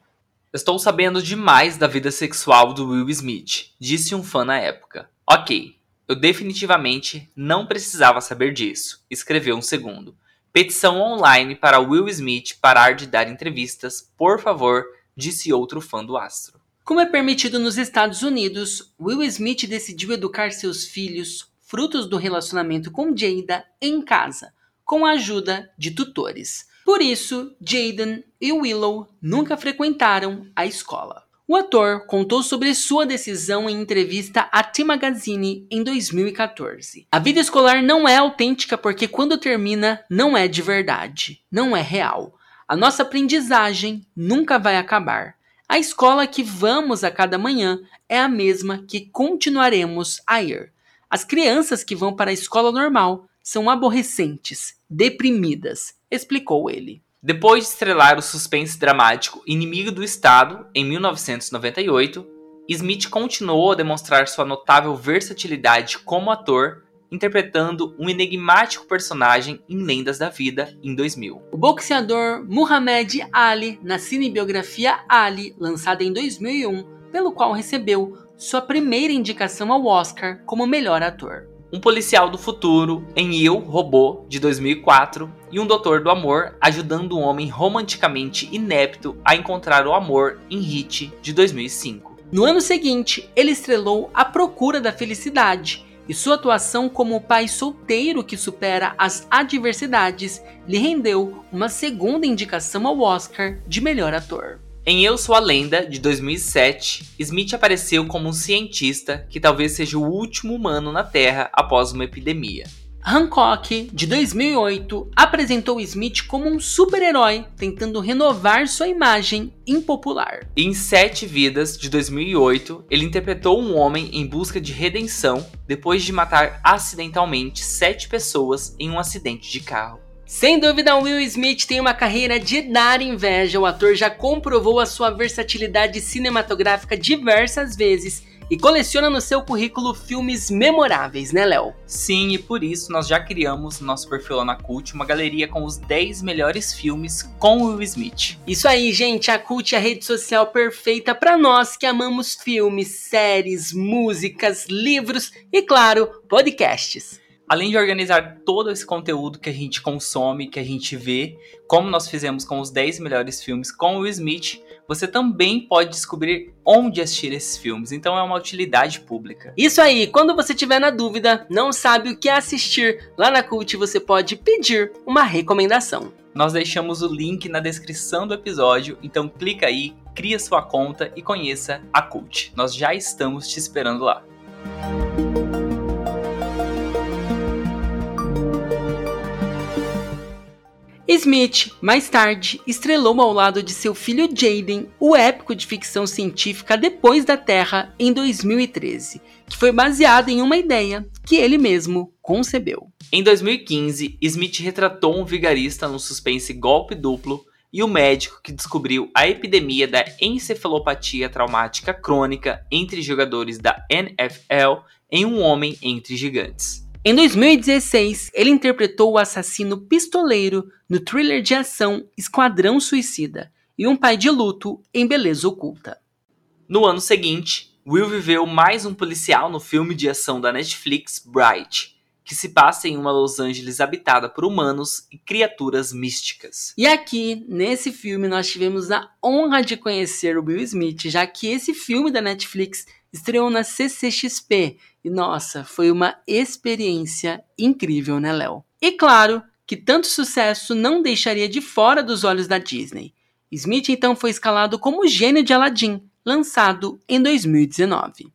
Estou 0.51 0.79
sabendo 0.79 1.21
demais 1.21 1.77
da 1.77 1.85
vida 1.85 2.09
sexual 2.09 2.73
do 2.73 2.89
Will 2.89 3.07
Smith, 3.11 3.67
disse 3.79 4.15
um 4.15 4.23
fã 4.23 4.43
na 4.43 4.57
época. 4.57 5.07
Ok, 5.29 5.75
eu 6.07 6.15
definitivamente 6.15 7.29
não 7.35 7.67
precisava 7.67 8.19
saber 8.19 8.51
disso, 8.51 9.05
escreveu 9.11 9.55
um 9.55 9.61
segundo. 9.61 10.17
Petição 10.51 10.99
online 10.99 11.55
para 11.55 11.79
Will 11.79 12.07
Smith 12.07 12.57
parar 12.59 12.95
de 12.95 13.05
dar 13.05 13.29
entrevistas, 13.29 14.11
por 14.17 14.41
favor, 14.41 14.85
disse 15.15 15.53
outro 15.53 15.79
fã 15.79 16.03
do 16.03 16.17
astro. 16.17 16.59
Como 16.83 16.99
é 16.99 17.05
permitido 17.05 17.59
nos 17.59 17.77
Estados 17.77 18.23
Unidos, 18.23 18.91
Will 18.99 19.21
Smith 19.21 19.67
decidiu 19.67 20.11
educar 20.13 20.51
seus 20.51 20.85
filhos, 20.85 21.47
frutos 21.59 22.07
do 22.07 22.17
relacionamento 22.17 22.89
com 22.89 23.15
Jada, 23.15 23.63
em 23.79 24.01
casa, 24.01 24.51
com 24.83 25.05
a 25.05 25.11
ajuda 25.11 25.71
de 25.77 25.91
tutores. 25.91 26.68
Por 26.89 27.03
isso, 27.03 27.55
Jaden 27.61 28.23
e 28.41 28.51
Willow 28.51 29.07
nunca 29.21 29.55
frequentaram 29.55 30.47
a 30.55 30.65
escola. 30.65 31.21
O 31.47 31.55
ator 31.55 32.07
contou 32.07 32.41
sobre 32.41 32.73
sua 32.73 33.05
decisão 33.05 33.69
em 33.69 33.79
entrevista 33.79 34.49
à 34.51 34.63
T 34.63 34.83
Magazine 34.83 35.67
em 35.69 35.83
2014. 35.83 37.05
A 37.11 37.19
vida 37.19 37.39
escolar 37.39 37.83
não 37.83 38.07
é 38.07 38.17
autêntica 38.17 38.75
porque 38.75 39.07
quando 39.07 39.37
termina 39.37 40.03
não 40.09 40.35
é 40.35 40.47
de 40.47 40.63
verdade, 40.63 41.43
não 41.51 41.77
é 41.77 41.81
real. 41.83 42.33
A 42.67 42.75
nossa 42.75 43.03
aprendizagem 43.03 44.03
nunca 44.15 44.57
vai 44.57 44.75
acabar. 44.75 45.35
A 45.67 45.77
escola 45.77 46.25
que 46.25 46.41
vamos 46.41 47.03
a 47.03 47.11
cada 47.11 47.37
manhã 47.37 47.79
é 48.09 48.19
a 48.19 48.27
mesma 48.27 48.83
que 48.87 49.01
continuaremos 49.11 50.23
a 50.25 50.41
ir. 50.41 50.73
As 51.07 51.23
crianças 51.23 51.83
que 51.83 51.95
vão 51.95 52.15
para 52.15 52.31
a 52.31 52.33
escola 52.33 52.71
normal 52.71 53.29
são 53.43 53.69
aborrecentes, 53.69 54.73
deprimidas, 54.89 55.98
explicou 56.09 56.69
ele. 56.69 57.01
Depois 57.21 57.65
de 57.65 57.69
estrelar 57.71 58.17
o 58.17 58.21
suspense 58.21 58.79
dramático 58.79 59.41
Inimigo 59.45 59.91
do 59.91 60.03
Estado, 60.03 60.65
em 60.73 60.85
1998, 60.85 62.25
Smith 62.69 63.09
continuou 63.09 63.71
a 63.71 63.75
demonstrar 63.75 64.27
sua 64.27 64.45
notável 64.45 64.95
versatilidade 64.95 65.99
como 65.99 66.31
ator, 66.31 66.83
interpretando 67.11 67.95
um 67.99 68.09
enigmático 68.09 68.87
personagem 68.87 69.59
em 69.67 69.83
Lendas 69.83 70.19
da 70.19 70.29
Vida 70.29 70.77
em 70.81 70.95
2000. 70.95 71.41
O 71.51 71.57
boxeador 71.57 72.45
Muhammad 72.47 73.15
Ali, 73.33 73.79
na 73.83 73.97
cinebiografia 73.97 74.99
Ali, 75.09 75.55
lançada 75.57 76.03
em 76.03 76.13
2001, 76.13 76.85
pelo 77.11 77.31
qual 77.31 77.51
recebeu 77.51 78.17
sua 78.37 78.61
primeira 78.61 79.11
indicação 79.11 79.73
ao 79.73 79.85
Oscar 79.85 80.43
como 80.45 80.65
melhor 80.65 81.01
ator 81.01 81.49
um 81.71 81.79
policial 81.79 82.29
do 82.29 82.37
futuro 82.37 83.05
em 83.15 83.39
Eu, 83.41 83.59
Robô, 83.59 84.25
de 84.27 84.39
2004, 84.39 85.31
e 85.51 85.59
um 85.59 85.65
doutor 85.65 86.01
do 86.01 86.09
amor 86.09 86.55
ajudando 86.61 87.17
um 87.17 87.21
homem 87.21 87.47
romanticamente 87.47 88.49
inepto 88.51 89.17
a 89.23 89.35
encontrar 89.35 89.87
o 89.87 89.93
amor 89.93 90.39
em 90.49 90.59
Hit, 90.59 91.11
de 91.21 91.33
2005. 91.33 92.17
No 92.31 92.45
ano 92.45 92.61
seguinte, 92.61 93.29
ele 93.35 93.51
estrelou 93.51 94.09
A 94.13 94.23
Procura 94.23 94.79
da 94.79 94.91
Felicidade, 94.91 95.85
e 96.07 96.13
sua 96.13 96.35
atuação 96.35 96.89
como 96.89 97.15
o 97.15 97.21
pai 97.21 97.47
solteiro 97.47 98.23
que 98.23 98.35
supera 98.35 98.95
as 98.97 99.27
adversidades 99.29 100.41
lhe 100.67 100.79
rendeu 100.79 101.45
uma 101.51 101.69
segunda 101.69 102.25
indicação 102.25 102.87
ao 102.87 102.99
Oscar 102.99 103.59
de 103.67 103.79
melhor 103.79 104.13
ator. 104.13 104.59
Em 104.83 105.05
Eu 105.05 105.19
Sou 105.19 105.35
a 105.35 105.39
Lenda, 105.39 105.85
de 105.85 105.99
2007, 105.99 107.13
Smith 107.19 107.53
apareceu 107.53 108.07
como 108.07 108.27
um 108.27 108.33
cientista 108.33 109.27
que 109.29 109.39
talvez 109.39 109.73
seja 109.73 109.99
o 109.99 110.03
último 110.03 110.55
humano 110.55 110.91
na 110.91 111.03
Terra 111.03 111.47
após 111.53 111.91
uma 111.91 112.05
epidemia. 112.05 112.65
Hancock, 113.03 113.89
de 113.93 114.05
2008, 114.05 115.09
apresentou 115.15 115.79
Smith 115.79 116.27
como 116.27 116.49
um 116.49 116.59
super-herói 116.59 117.45
tentando 117.55 117.99
renovar 117.99 118.67
sua 118.67 118.87
imagem 118.87 119.53
impopular. 119.65 120.45
Em 120.55 120.73
Sete 120.73 121.25
Vidas, 121.25 121.77
de 121.77 121.89
2008, 121.89 122.85
ele 122.89 123.05
interpretou 123.05 123.59
um 123.59 123.75
homem 123.75 124.09
em 124.13 124.27
busca 124.27 124.59
de 124.59 124.73
redenção 124.73 125.45
depois 125.65 126.03
de 126.03 126.11
matar 126.11 126.59
acidentalmente 126.63 127.63
sete 127.63 128.09
pessoas 128.09 128.75
em 128.77 128.89
um 128.89 128.99
acidente 128.99 129.49
de 129.49 129.61
carro. 129.61 129.99
Sem 130.25 130.59
dúvida, 130.59 130.95
Will 130.95 131.19
Smith 131.21 131.65
tem 131.65 131.79
uma 131.79 131.93
carreira 131.93 132.39
de 132.39 132.61
dar 132.61 133.01
inveja. 133.01 133.59
O 133.59 133.65
ator 133.65 133.95
já 133.95 134.11
comprovou 134.11 134.79
a 134.79 134.85
sua 134.85 135.09
versatilidade 135.09 135.99
cinematográfica 136.01 136.95
diversas 136.95 137.75
vezes 137.75 138.23
e 138.49 138.57
coleciona 138.57 139.09
no 139.09 139.21
seu 139.21 139.41
currículo 139.41 139.93
filmes 139.93 140.49
memoráveis, 140.49 141.31
né, 141.31 141.45
Léo? 141.45 141.73
Sim, 141.85 142.29
e 142.29 142.37
por 142.37 142.63
isso 142.63 142.91
nós 142.91 143.07
já 143.07 143.19
criamos 143.19 143.79
no 143.79 143.87
nosso 143.87 144.09
perfil 144.09 144.37
lá 144.37 144.45
na 144.45 144.55
Cult 144.55 144.93
uma 144.93 145.05
galeria 145.05 145.47
com 145.47 145.63
os 145.63 145.77
10 145.77 146.21
melhores 146.21 146.73
filmes 146.73 147.23
com 147.37 147.63
Will 147.63 147.81
Smith. 147.81 148.37
Isso 148.47 148.67
aí, 148.67 148.91
gente, 148.91 149.29
a 149.31 149.37
Cult 149.37 149.73
é 149.73 149.77
a 149.77 149.81
rede 149.81 150.03
social 150.03 150.47
perfeita 150.47 151.13
para 151.13 151.37
nós 151.37 151.77
que 151.77 151.85
amamos 151.85 152.35
filmes, 152.35 152.87
séries, 153.09 153.71
músicas, 153.73 154.65
livros 154.67 155.31
e, 155.51 155.61
claro, 155.61 156.07
podcasts 156.27 157.19
além 157.49 157.71
de 157.71 157.77
organizar 157.77 158.37
todo 158.45 158.69
esse 158.69 158.85
conteúdo 158.85 159.39
que 159.39 159.49
a 159.49 159.53
gente 159.53 159.81
consome, 159.81 160.47
que 160.47 160.59
a 160.59 160.63
gente 160.63 160.95
vê, 160.95 161.35
como 161.67 161.89
nós 161.89 162.07
fizemos 162.07 162.45
com 162.45 162.59
os 162.59 162.69
10 162.69 162.99
melhores 162.99 163.43
filmes 163.43 163.71
com 163.71 163.97
o 163.97 164.07
Smith, 164.07 164.61
você 164.87 165.07
também 165.07 165.59
pode 165.59 165.89
descobrir 165.89 166.53
onde 166.63 167.01
assistir 167.01 167.33
esses 167.33 167.57
filmes. 167.57 167.91
Então 167.91 168.15
é 168.17 168.21
uma 168.21 168.37
utilidade 168.37 168.99
pública. 169.01 169.51
Isso 169.57 169.81
aí, 169.81 170.05
quando 170.05 170.35
você 170.35 170.53
tiver 170.53 170.79
na 170.79 170.91
dúvida, 170.91 171.47
não 171.49 171.73
sabe 171.73 172.11
o 172.11 172.17
que 172.17 172.29
assistir, 172.29 173.11
lá 173.17 173.31
na 173.31 173.41
Cult 173.41 173.75
você 173.77 173.99
pode 173.99 174.35
pedir 174.35 174.91
uma 175.05 175.23
recomendação. 175.23 176.13
Nós 176.35 176.53
deixamos 176.53 177.01
o 177.01 177.07
link 177.07 177.49
na 177.49 177.59
descrição 177.59 178.27
do 178.27 178.35
episódio, 178.35 178.97
então 179.01 179.27
clica 179.27 179.65
aí, 179.65 179.95
cria 180.15 180.37
sua 180.37 180.61
conta 180.61 181.11
e 181.15 181.21
conheça 181.23 181.81
a 181.91 182.01
Cult. 182.01 182.53
Nós 182.55 182.75
já 182.75 182.93
estamos 182.93 183.47
te 183.47 183.57
esperando 183.57 184.03
lá. 184.03 184.23
Smith, 191.11 191.71
mais 191.81 192.07
tarde, 192.07 192.61
estrelou 192.67 193.19
ao 193.19 193.33
lado 193.33 193.63
de 193.63 193.71
seu 193.71 193.95
filho 193.95 194.29
Jaden 194.31 194.87
o 194.99 195.15
épico 195.15 195.55
de 195.55 195.65
ficção 195.65 196.05
científica 196.05 196.77
Depois 196.77 197.25
da 197.25 197.35
Terra, 197.35 197.91
em 197.97 198.13
2013, 198.13 199.19
que 199.49 199.57
foi 199.57 199.71
baseado 199.71 200.29
em 200.29 200.39
uma 200.39 200.55
ideia 200.55 201.09
que 201.25 201.35
ele 201.35 201.57
mesmo 201.57 202.13
concebeu. 202.21 202.91
Em 203.11 203.23
2015, 203.23 204.19
Smith 204.21 204.59
retratou 204.59 205.19
um 205.19 205.25
vigarista 205.25 205.87
no 205.87 205.97
suspense 205.97 206.53
Golpe 206.53 206.93
Duplo 206.93 207.43
e 207.73 207.81
o 207.81 207.87
médico 207.87 208.39
que 208.43 208.51
descobriu 208.51 209.09
a 209.17 209.27
epidemia 209.27 209.87
da 209.87 210.05
encefalopatia 210.21 211.27
traumática 211.27 211.91
crônica 211.91 212.63
entre 212.71 213.01
jogadores 213.01 213.57
da 213.57 213.83
NFL 213.89 214.83
em 215.11 215.25
Um 215.25 215.39
Homem 215.39 215.75
entre 215.81 216.15
Gigantes. 216.15 216.87
Em 217.03 217.15
2016, 217.15 218.29
ele 218.33 218.49
interpretou 218.49 219.13
o 219.13 219.17
assassino 219.17 219.77
pistoleiro 219.77 220.69
no 220.89 220.99
thriller 220.99 221.41
de 221.41 221.55
ação 221.55 222.05
Esquadrão 222.17 222.77
Suicida 222.77 223.53
e 223.77 223.87
um 223.87 223.95
pai 223.95 224.17
de 224.17 224.29
luto 224.29 224.83
em 224.93 225.07
Beleza 225.07 225.47
Oculta. 225.47 225.97
No 226.67 226.85
ano 226.85 226.99
seguinte, 226.99 227.73
Will 227.87 228.09
viveu 228.09 228.45
mais 228.45 228.85
um 228.85 228.93
policial 228.93 229.49
no 229.49 229.61
filme 229.61 229.95
de 229.95 230.09
ação 230.09 230.41
da 230.41 230.51
Netflix 230.51 231.23
Bright, 231.25 231.95
que 232.25 232.35
se 232.35 232.49
passa 232.49 232.89
em 232.89 232.97
uma 232.97 233.13
Los 233.13 233.39
Angeles 233.39 233.79
habitada 233.79 234.27
por 234.27 234.43
humanos 234.43 235.07
e 235.09 235.17
criaturas 235.17 235.93
místicas. 235.93 236.73
E 236.77 236.85
aqui, 236.85 237.45
nesse 237.47 237.93
filme, 237.93 238.27
nós 238.27 238.51
tivemos 238.51 238.91
a 238.91 239.09
honra 239.23 239.61
de 239.61 239.77
conhecer 239.77 240.37
o 240.37 240.43
Will 240.43 240.61
Smith, 240.63 241.03
já 241.05 241.25
que 241.25 241.47
esse 241.47 241.73
filme 241.73 242.11
da 242.11 242.21
Netflix 242.21 242.85
estreou 243.13 243.49
na 243.49 243.63
CCXP. 243.63 244.77
E 245.03 245.09
nossa, 245.09 245.63
foi 245.63 245.91
uma 245.91 246.15
experiência 246.27 247.43
incrível, 247.57 248.19
né, 248.19 248.33
Léo? 248.33 248.63
E 248.81 248.91
claro 248.91 249.41
que 249.65 249.77
tanto 249.77 250.07
sucesso 250.07 250.73
não 250.73 251.01
deixaria 251.01 251.47
de 251.47 251.61
fora 251.61 252.01
dos 252.01 252.23
olhos 252.23 252.47
da 252.47 252.57
Disney. 252.57 253.13
Smith 253.51 253.89
então 253.89 254.15
foi 254.15 254.29
escalado 254.29 254.77
como 254.77 255.07
gênio 255.07 255.43
de 255.43 255.53
Aladdin, 255.53 256.01
lançado 256.25 256.99
em 257.07 257.21
2019. 257.21 258.31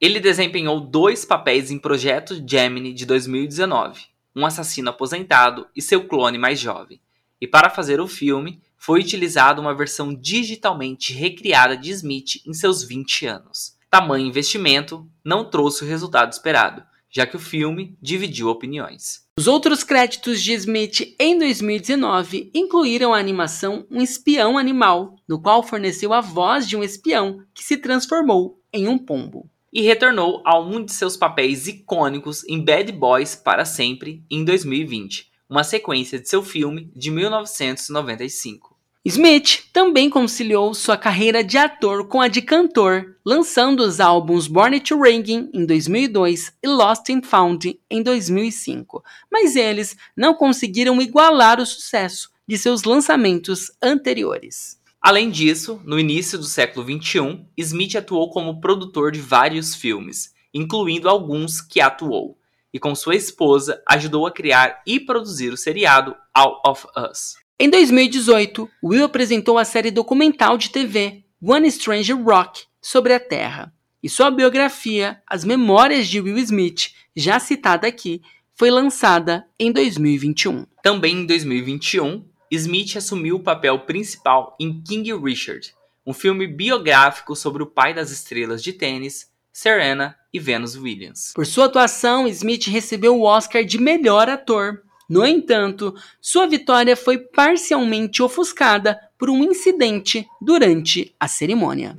Ele 0.00 0.18
desempenhou 0.18 0.80
dois 0.80 1.24
papéis 1.24 1.70
em 1.70 1.78
Projeto 1.78 2.42
Gemini 2.46 2.92
de 2.92 3.06
2019, 3.06 4.02
um 4.34 4.44
assassino 4.44 4.90
aposentado 4.90 5.66
e 5.74 5.80
seu 5.80 6.06
clone 6.06 6.38
mais 6.38 6.58
jovem. 6.58 7.00
E 7.40 7.46
para 7.46 7.70
fazer 7.70 8.00
o 8.00 8.08
filme, 8.08 8.60
foi 8.76 9.00
utilizada 9.00 9.60
uma 9.60 9.74
versão 9.74 10.12
digitalmente 10.12 11.12
recriada 11.12 11.76
de 11.76 11.90
Smith 11.90 12.42
em 12.44 12.52
seus 12.52 12.82
20 12.82 13.26
anos. 13.26 13.76
Tamanho 13.92 14.26
investimento 14.26 15.06
não 15.22 15.44
trouxe 15.44 15.84
o 15.84 15.86
resultado 15.86 16.32
esperado, 16.32 16.82
já 17.10 17.26
que 17.26 17.36
o 17.36 17.38
filme 17.38 17.94
dividiu 18.00 18.48
opiniões. 18.48 19.20
Os 19.38 19.46
outros 19.46 19.84
créditos 19.84 20.42
de 20.42 20.54
Smith 20.54 21.14
em 21.20 21.38
2019 21.38 22.50
incluíram 22.54 23.12
a 23.12 23.18
animação 23.18 23.86
Um 23.90 24.00
Espião 24.00 24.56
Animal, 24.56 25.16
no 25.28 25.42
qual 25.42 25.62
forneceu 25.62 26.14
a 26.14 26.22
voz 26.22 26.66
de 26.66 26.74
um 26.74 26.82
espião 26.82 27.44
que 27.52 27.62
se 27.62 27.76
transformou 27.76 28.58
em 28.72 28.88
um 28.88 28.96
pombo 28.96 29.50
e 29.70 29.82
retornou 29.82 30.40
a 30.42 30.58
um 30.58 30.82
de 30.82 30.90
seus 30.90 31.14
papéis 31.14 31.68
icônicos 31.68 32.48
em 32.48 32.64
Bad 32.64 32.90
Boys 32.92 33.34
para 33.34 33.66
sempre 33.66 34.24
em 34.30 34.42
2020, 34.42 35.30
uma 35.50 35.64
sequência 35.64 36.18
de 36.18 36.30
seu 36.30 36.42
filme 36.42 36.90
de 36.96 37.10
1995. 37.10 38.71
Smith 39.04 39.64
também 39.72 40.08
conciliou 40.08 40.72
sua 40.72 40.96
carreira 40.96 41.42
de 41.42 41.58
ator 41.58 42.06
com 42.06 42.20
a 42.20 42.28
de 42.28 42.40
cantor, 42.40 43.16
lançando 43.24 43.80
os 43.80 43.98
álbuns 43.98 44.46
Born 44.46 44.78
to 44.78 45.00
Ringing 45.00 45.50
em 45.52 45.66
2002 45.66 46.52
e 46.62 46.68
Lost 46.68 47.10
and 47.10 47.22
Found 47.24 47.80
em 47.90 48.00
2005, 48.00 49.02
mas 49.28 49.56
eles 49.56 49.96
não 50.16 50.34
conseguiram 50.34 51.02
igualar 51.02 51.60
o 51.60 51.66
sucesso 51.66 52.30
de 52.46 52.56
seus 52.56 52.84
lançamentos 52.84 53.72
anteriores. 53.82 54.80
Além 55.00 55.30
disso, 55.30 55.80
no 55.84 55.98
início 55.98 56.38
do 56.38 56.44
século 56.44 56.86
XXI, 56.86 57.44
Smith 57.56 57.96
atuou 57.96 58.30
como 58.30 58.60
produtor 58.60 59.10
de 59.10 59.20
vários 59.20 59.74
filmes, 59.74 60.32
incluindo 60.54 61.08
alguns 61.08 61.60
que 61.60 61.80
atuou, 61.80 62.38
e 62.72 62.78
com 62.78 62.94
sua 62.94 63.16
esposa 63.16 63.82
ajudou 63.88 64.28
a 64.28 64.30
criar 64.30 64.80
e 64.86 65.00
produzir 65.00 65.52
o 65.52 65.56
seriado 65.56 66.14
All 66.32 66.62
of 66.64 66.86
Us. 66.96 67.42
Em 67.62 67.70
2018, 67.70 68.68
Will 68.82 69.04
apresentou 69.04 69.56
a 69.56 69.64
série 69.64 69.92
documental 69.92 70.58
de 70.58 70.68
TV 70.68 71.22
One 71.40 71.70
Stranger 71.70 72.20
Rock 72.20 72.64
sobre 72.80 73.14
a 73.14 73.20
Terra, 73.20 73.72
e 74.02 74.08
sua 74.08 74.32
biografia, 74.32 75.22
As 75.24 75.44
Memórias 75.44 76.08
de 76.08 76.20
Will 76.20 76.38
Smith, 76.38 76.90
já 77.14 77.38
citada 77.38 77.86
aqui, 77.86 78.20
foi 78.56 78.68
lançada 78.68 79.46
em 79.60 79.70
2021. 79.70 80.66
Também 80.82 81.18
em 81.18 81.24
2021, 81.24 82.24
Smith 82.50 82.96
assumiu 82.96 83.36
o 83.36 83.44
papel 83.44 83.78
principal 83.78 84.56
em 84.58 84.82
King 84.82 85.12
Richard, 85.14 85.72
um 86.04 86.12
filme 86.12 86.48
biográfico 86.48 87.36
sobre 87.36 87.62
o 87.62 87.66
pai 87.66 87.94
das 87.94 88.10
estrelas 88.10 88.60
de 88.60 88.72
tênis, 88.72 89.30
Serena 89.52 90.16
e 90.32 90.40
Venus 90.40 90.74
Williams. 90.74 91.30
Por 91.32 91.46
sua 91.46 91.66
atuação, 91.66 92.26
Smith 92.26 92.66
recebeu 92.66 93.16
o 93.16 93.22
Oscar 93.22 93.64
de 93.64 93.78
melhor 93.78 94.28
ator. 94.28 94.82
No 95.12 95.26
entanto, 95.26 95.94
sua 96.22 96.46
vitória 96.46 96.96
foi 96.96 97.18
parcialmente 97.18 98.22
ofuscada 98.22 98.98
por 99.18 99.28
um 99.28 99.44
incidente 99.44 100.26
durante 100.40 101.14
a 101.20 101.28
cerimônia. 101.28 101.98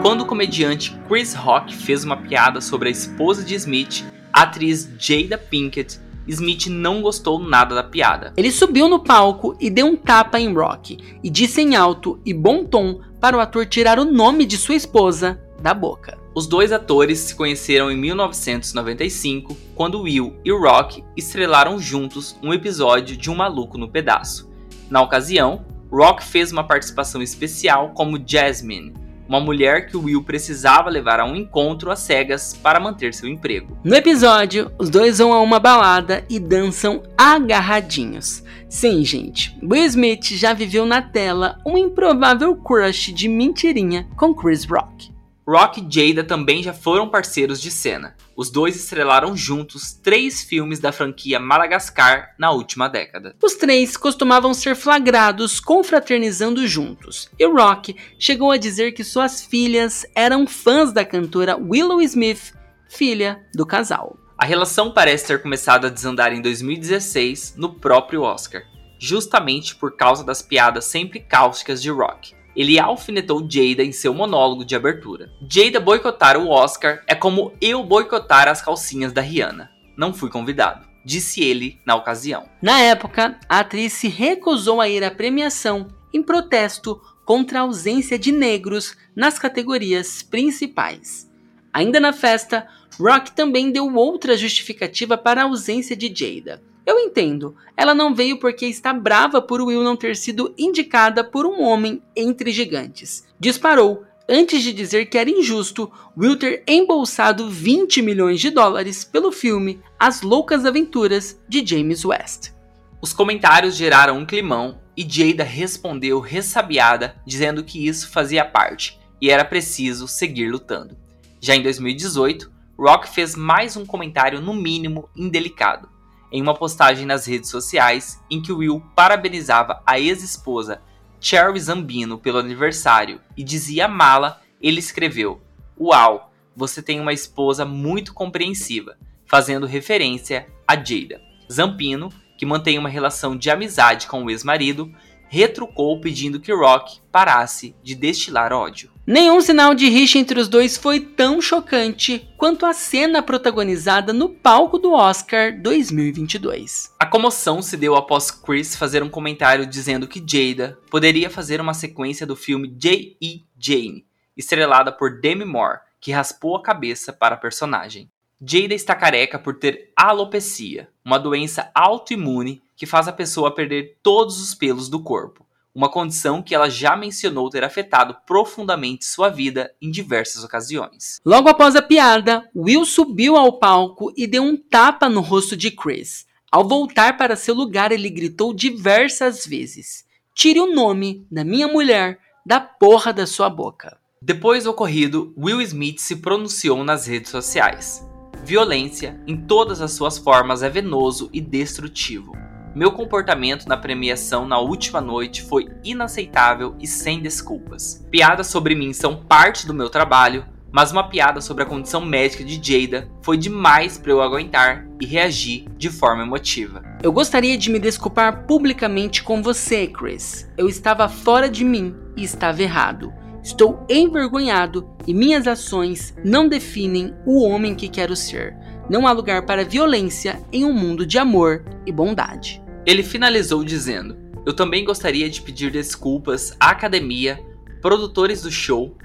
Quando 0.00 0.22
o 0.22 0.26
comediante 0.26 0.98
Chris 1.06 1.34
Rock 1.34 1.76
fez 1.76 2.02
uma 2.02 2.16
piada 2.16 2.62
sobre 2.62 2.88
a 2.88 2.92
esposa 2.92 3.44
de 3.44 3.56
Smith, 3.56 4.02
a 4.32 4.44
atriz 4.44 4.90
Jada 4.98 5.36
Pinkett, 5.36 6.00
Smith 6.26 6.68
não 6.68 7.02
gostou 7.02 7.38
nada 7.38 7.74
da 7.74 7.84
piada. 7.84 8.32
Ele 8.38 8.50
subiu 8.50 8.88
no 8.88 9.04
palco 9.04 9.54
e 9.60 9.68
deu 9.68 9.84
um 9.84 9.96
tapa 9.96 10.40
em 10.40 10.50
Rock 10.50 10.96
e 11.22 11.28
disse 11.28 11.60
em 11.60 11.76
alto 11.76 12.18
e 12.24 12.32
bom 12.32 12.64
tom 12.64 13.02
para 13.20 13.36
o 13.36 13.40
ator 13.40 13.66
tirar 13.66 13.98
o 13.98 14.04
nome 14.06 14.46
de 14.46 14.56
sua 14.56 14.76
esposa 14.76 15.38
da 15.60 15.74
boca. 15.74 16.23
Os 16.34 16.48
dois 16.48 16.72
atores 16.72 17.20
se 17.20 17.34
conheceram 17.36 17.92
em 17.92 17.96
1995, 17.96 19.56
quando 19.72 20.00
Will 20.00 20.36
e 20.44 20.50
Rock 20.50 21.04
estrelaram 21.16 21.78
juntos 21.78 22.36
um 22.42 22.52
episódio 22.52 23.16
de 23.16 23.30
Um 23.30 23.36
Maluco 23.36 23.78
no 23.78 23.88
Pedaço. 23.88 24.50
Na 24.90 25.00
ocasião, 25.00 25.64
Rock 25.92 26.24
fez 26.24 26.50
uma 26.50 26.64
participação 26.64 27.22
especial 27.22 27.90
como 27.90 28.20
Jasmine, 28.26 28.92
uma 29.28 29.38
mulher 29.38 29.86
que 29.86 29.96
Will 29.96 30.24
precisava 30.24 30.90
levar 30.90 31.20
a 31.20 31.24
um 31.24 31.36
encontro 31.36 31.88
às 31.92 32.00
cegas 32.00 32.52
para 32.52 32.80
manter 32.80 33.14
seu 33.14 33.28
emprego. 33.28 33.78
No 33.84 33.94
episódio, 33.94 34.72
os 34.76 34.90
dois 34.90 35.18
vão 35.18 35.32
a 35.32 35.40
uma 35.40 35.60
balada 35.60 36.24
e 36.28 36.40
dançam 36.40 37.04
agarradinhos. 37.16 38.42
Sim, 38.68 39.04
gente, 39.04 39.56
Will 39.62 39.86
Smith 39.86 40.32
já 40.32 40.52
viveu 40.52 40.84
na 40.84 41.00
tela 41.00 41.58
um 41.64 41.78
improvável 41.78 42.56
crush 42.56 43.12
de 43.12 43.28
mentirinha 43.28 44.08
com 44.16 44.34
Chris 44.34 44.64
Rock. 44.64 45.13
Rock 45.46 45.80
e 45.80 45.86
Jada 45.90 46.24
também 46.24 46.62
já 46.62 46.72
foram 46.72 47.08
parceiros 47.08 47.60
de 47.60 47.70
cena. 47.70 48.16
Os 48.34 48.50
dois 48.50 48.76
estrelaram 48.76 49.36
juntos 49.36 49.92
três 49.92 50.42
filmes 50.42 50.80
da 50.80 50.90
franquia 50.90 51.38
Madagascar 51.38 52.34
na 52.38 52.50
última 52.50 52.88
década. 52.88 53.36
Os 53.42 53.54
três 53.54 53.94
costumavam 53.94 54.54
ser 54.54 54.74
flagrados 54.74 55.60
confraternizando 55.60 56.66
juntos, 56.66 57.30
e 57.38 57.46
Rock 57.46 57.94
chegou 58.18 58.50
a 58.50 58.56
dizer 58.56 58.92
que 58.92 59.04
suas 59.04 59.44
filhas 59.44 60.06
eram 60.14 60.46
fãs 60.46 60.92
da 60.92 61.04
cantora 61.04 61.56
Willow 61.56 62.00
Smith, 62.00 62.54
filha 62.88 63.44
do 63.54 63.66
casal. 63.66 64.16
A 64.38 64.46
relação 64.46 64.92
parece 64.92 65.26
ter 65.26 65.42
começado 65.42 65.86
a 65.86 65.90
desandar 65.90 66.32
em 66.32 66.40
2016 66.40 67.54
no 67.56 67.74
próprio 67.74 68.22
Oscar, 68.22 68.62
justamente 68.98 69.76
por 69.76 69.94
causa 69.94 70.24
das 70.24 70.40
piadas 70.40 70.86
sempre 70.86 71.20
cáusticas 71.20 71.82
de 71.82 71.90
Rock 71.90 72.34
ele 72.56 72.78
alfinetou 72.78 73.40
Jada 73.40 73.82
em 73.82 73.92
seu 73.92 74.14
monólogo 74.14 74.64
de 74.64 74.76
abertura. 74.76 75.30
Jada 75.48 75.80
boicotar 75.80 76.36
o 76.36 76.48
Oscar 76.48 77.02
é 77.06 77.14
como 77.14 77.52
eu 77.60 77.82
boicotar 77.82 78.48
as 78.48 78.62
calcinhas 78.62 79.12
da 79.12 79.20
Rihanna. 79.20 79.70
Não 79.96 80.12
fui 80.12 80.30
convidado, 80.30 80.86
disse 81.04 81.42
ele 81.42 81.80
na 81.86 81.94
ocasião. 81.94 82.48
Na 82.60 82.80
época, 82.80 83.38
a 83.48 83.60
atriz 83.60 83.92
se 83.92 84.08
recusou 84.08 84.80
a 84.80 84.88
ir 84.88 85.04
à 85.04 85.10
premiação 85.10 85.88
em 86.12 86.22
protesto 86.22 87.00
contra 87.24 87.60
a 87.60 87.62
ausência 87.62 88.18
de 88.18 88.30
negros 88.30 88.96
nas 89.14 89.38
categorias 89.38 90.22
principais. 90.22 91.30
Ainda 91.72 91.98
na 91.98 92.12
festa, 92.12 92.68
Rock 93.00 93.32
também 93.32 93.72
deu 93.72 93.92
outra 93.94 94.36
justificativa 94.36 95.18
para 95.18 95.42
a 95.42 95.44
ausência 95.44 95.96
de 95.96 96.12
Jada. 96.14 96.62
Eu 96.86 96.98
entendo. 96.98 97.56
Ela 97.76 97.94
não 97.94 98.14
veio 98.14 98.38
porque 98.38 98.66
está 98.66 98.92
brava 98.92 99.40
por 99.40 99.60
Will 99.62 99.82
não 99.82 99.96
ter 99.96 100.16
sido 100.16 100.54
indicada 100.58 101.24
por 101.24 101.46
um 101.46 101.62
homem 101.62 102.02
entre 102.14 102.52
gigantes. 102.52 103.26
Disparou 103.40 104.04
antes 104.28 104.62
de 104.62 104.72
dizer 104.72 105.06
que 105.06 105.18
era 105.18 105.30
injusto 105.30 105.90
Will 106.16 106.38
ter 106.38 106.62
embolsado 106.66 107.48
20 107.48 108.02
milhões 108.02 108.40
de 108.40 108.50
dólares 108.50 109.04
pelo 109.04 109.32
filme 109.32 109.80
As 109.98 110.22
Loucas 110.22 110.64
Aventuras 110.64 111.40
de 111.48 111.64
James 111.64 112.04
West. 112.04 112.52
Os 113.00 113.12
comentários 113.12 113.76
geraram 113.76 114.18
um 114.18 114.26
climão 114.26 114.78
e 114.96 115.06
Jada 115.08 115.42
respondeu 115.42 116.20
ressabiada, 116.20 117.16
dizendo 117.26 117.64
que 117.64 117.86
isso 117.86 118.10
fazia 118.10 118.44
parte 118.44 118.98
e 119.20 119.30
era 119.30 119.44
preciso 119.44 120.06
seguir 120.06 120.50
lutando. 120.50 120.96
Já 121.40 121.54
em 121.54 121.62
2018, 121.62 122.50
Rock 122.78 123.08
fez 123.08 123.34
mais 123.34 123.76
um 123.76 123.84
comentário 123.84 124.40
no 124.40 124.54
mínimo 124.54 125.08
indelicado 125.16 125.93
em 126.34 126.42
uma 126.42 126.52
postagem 126.52 127.06
nas 127.06 127.26
redes 127.26 127.48
sociais 127.48 128.20
em 128.28 128.42
que 128.42 128.52
Will 128.52 128.82
parabenizava 128.96 129.80
a 129.86 130.00
ex-esposa 130.00 130.82
Cherry 131.20 131.60
Zambino 131.60 132.18
pelo 132.18 132.38
aniversário 132.38 133.20
e 133.36 133.44
dizia 133.44 133.84
amá-la 133.84 134.40
ele 134.60 134.80
escreveu: 134.80 135.40
Uau, 135.80 136.32
você 136.56 136.82
tem 136.82 136.98
uma 136.98 137.12
esposa 137.12 137.64
muito 137.64 138.12
compreensiva, 138.12 138.96
fazendo 139.24 139.64
referência 139.64 140.48
a 140.66 140.74
Jada. 140.74 141.22
Zampino, 141.50 142.08
que 142.36 142.44
mantém 142.44 142.78
uma 142.78 142.88
relação 142.88 143.36
de 143.36 143.48
amizade 143.48 144.08
com 144.08 144.24
o 144.24 144.30
ex-marido, 144.30 144.92
retrucou 145.34 146.00
pedindo 146.00 146.38
que 146.38 146.54
Rock 146.54 147.00
parasse 147.10 147.74
de 147.82 147.96
destilar 147.96 148.52
ódio. 148.52 148.92
Nenhum 149.04 149.40
sinal 149.40 149.74
de 149.74 149.88
rixa 149.88 150.16
entre 150.16 150.38
os 150.38 150.46
dois 150.46 150.76
foi 150.76 151.00
tão 151.00 151.42
chocante 151.42 152.30
quanto 152.38 152.64
a 152.64 152.72
cena 152.72 153.20
protagonizada 153.20 154.12
no 154.12 154.28
palco 154.28 154.78
do 154.78 154.92
Oscar 154.92 155.60
2022. 155.60 156.94
A 157.00 157.04
comoção 157.04 157.60
se 157.60 157.76
deu 157.76 157.96
após 157.96 158.30
Chris 158.30 158.76
fazer 158.76 159.02
um 159.02 159.10
comentário 159.10 159.66
dizendo 159.66 160.06
que 160.06 160.22
Jada 160.24 160.78
poderia 160.88 161.28
fazer 161.28 161.60
uma 161.60 161.74
sequência 161.74 162.24
do 162.24 162.36
filme 162.36 162.68
J.E. 162.68 163.42
Jane, 163.58 164.06
estrelada 164.36 164.92
por 164.92 165.20
Demi 165.20 165.44
Moore, 165.44 165.80
que 166.00 166.12
raspou 166.12 166.54
a 166.54 166.62
cabeça 166.62 167.12
para 167.12 167.34
a 167.34 167.38
personagem. 167.38 168.08
Jada 168.40 168.74
está 168.74 168.94
careca 168.94 169.38
por 169.38 169.58
ter 169.58 169.90
alopecia, 169.96 170.88
uma 171.04 171.18
doença 171.18 171.72
autoimune 171.74 172.62
que 172.76 172.86
faz 172.86 173.08
a 173.08 173.12
pessoa 173.12 173.54
perder 173.54 173.98
todos 174.02 174.40
os 174.40 174.54
pelos 174.54 174.88
do 174.88 175.02
corpo, 175.02 175.46
uma 175.74 175.90
condição 175.90 176.42
que 176.42 176.54
ela 176.54 176.70
já 176.70 176.96
mencionou 176.96 177.50
ter 177.50 177.64
afetado 177.64 178.16
profundamente 178.26 179.04
sua 179.04 179.28
vida 179.28 179.74
em 179.82 179.90
diversas 179.90 180.44
ocasiões. 180.44 181.20
Logo 181.24 181.48
após 181.48 181.74
a 181.74 181.82
piada, 181.82 182.48
Will 182.54 182.84
subiu 182.84 183.36
ao 183.36 183.58
palco 183.58 184.12
e 184.16 184.26
deu 184.26 184.42
um 184.42 184.56
tapa 184.56 185.08
no 185.08 185.20
rosto 185.20 185.56
de 185.56 185.70
Chris. 185.70 186.26
Ao 186.50 186.66
voltar 186.66 187.16
para 187.16 187.34
seu 187.34 187.54
lugar, 187.54 187.90
ele 187.90 188.08
gritou 188.08 188.54
diversas 188.54 189.44
vezes: 189.44 190.04
Tire 190.34 190.60
o 190.60 190.72
nome 190.72 191.26
da 191.30 191.42
minha 191.42 191.66
mulher 191.66 192.20
da 192.46 192.60
porra 192.60 193.12
da 193.12 193.26
sua 193.26 193.50
boca. 193.50 193.98
Depois 194.22 194.64
do 194.64 194.70
ocorrido, 194.70 195.34
Will 195.36 195.60
Smith 195.60 195.98
se 195.98 196.16
pronunciou 196.16 196.84
nas 196.84 197.06
redes 197.06 197.30
sociais. 197.30 198.06
Violência, 198.44 199.20
em 199.26 199.36
todas 199.36 199.80
as 199.80 199.92
suas 199.92 200.18
formas, 200.18 200.62
é 200.62 200.68
venoso 200.68 201.28
e 201.32 201.40
destrutivo. 201.40 202.43
Meu 202.74 202.90
comportamento 202.90 203.68
na 203.68 203.76
premiação 203.76 204.48
na 204.48 204.58
última 204.58 205.00
noite 205.00 205.42
foi 205.42 205.68
inaceitável 205.84 206.74
e 206.80 206.88
sem 206.88 207.22
desculpas. 207.22 208.04
Piadas 208.10 208.48
sobre 208.48 208.74
mim 208.74 208.92
são 208.92 209.16
parte 209.16 209.64
do 209.64 209.72
meu 209.72 209.88
trabalho, 209.88 210.44
mas 210.72 210.90
uma 210.90 211.08
piada 211.08 211.40
sobre 211.40 211.62
a 211.62 211.66
condição 211.66 212.04
médica 212.04 212.42
de 212.42 212.60
Jada 212.60 213.08
foi 213.22 213.36
demais 213.36 213.96
para 213.96 214.10
eu 214.10 214.20
aguentar 214.20 214.88
e 215.00 215.06
reagir 215.06 215.66
de 215.78 215.88
forma 215.88 216.24
emotiva. 216.24 216.82
Eu 217.00 217.12
gostaria 217.12 217.56
de 217.56 217.70
me 217.70 217.78
desculpar 217.78 218.44
publicamente 218.44 219.22
com 219.22 219.40
você, 219.40 219.86
Chris. 219.86 220.50
Eu 220.58 220.68
estava 220.68 221.08
fora 221.08 221.48
de 221.48 221.64
mim 221.64 221.94
e 222.16 222.24
estava 222.24 222.60
errado. 222.60 223.12
Estou 223.40 223.86
envergonhado 223.88 224.90
e 225.06 225.14
minhas 225.14 225.46
ações 225.46 226.12
não 226.24 226.48
definem 226.48 227.14
o 227.24 227.40
homem 227.44 227.76
que 227.76 227.88
quero 227.88 228.16
ser. 228.16 228.56
Não 228.90 229.06
há 229.06 229.12
lugar 229.12 229.46
para 229.46 229.64
violência 229.64 230.40
em 230.52 230.64
um 230.64 230.72
mundo 230.72 231.06
de 231.06 231.18
amor 231.18 231.64
e 231.86 231.92
bondade. 231.92 232.63
Ele 232.86 233.02
finalizou 233.02 233.64
dizendo: 233.64 234.16
Eu 234.44 234.52
também 234.52 234.84
gostaria 234.84 235.28
de 235.30 235.40
pedir 235.40 235.70
desculpas 235.70 236.54
à 236.60 236.70
academia, 236.70 237.42
produtores 237.80 238.42
do 238.42 238.50
show, 238.50 238.96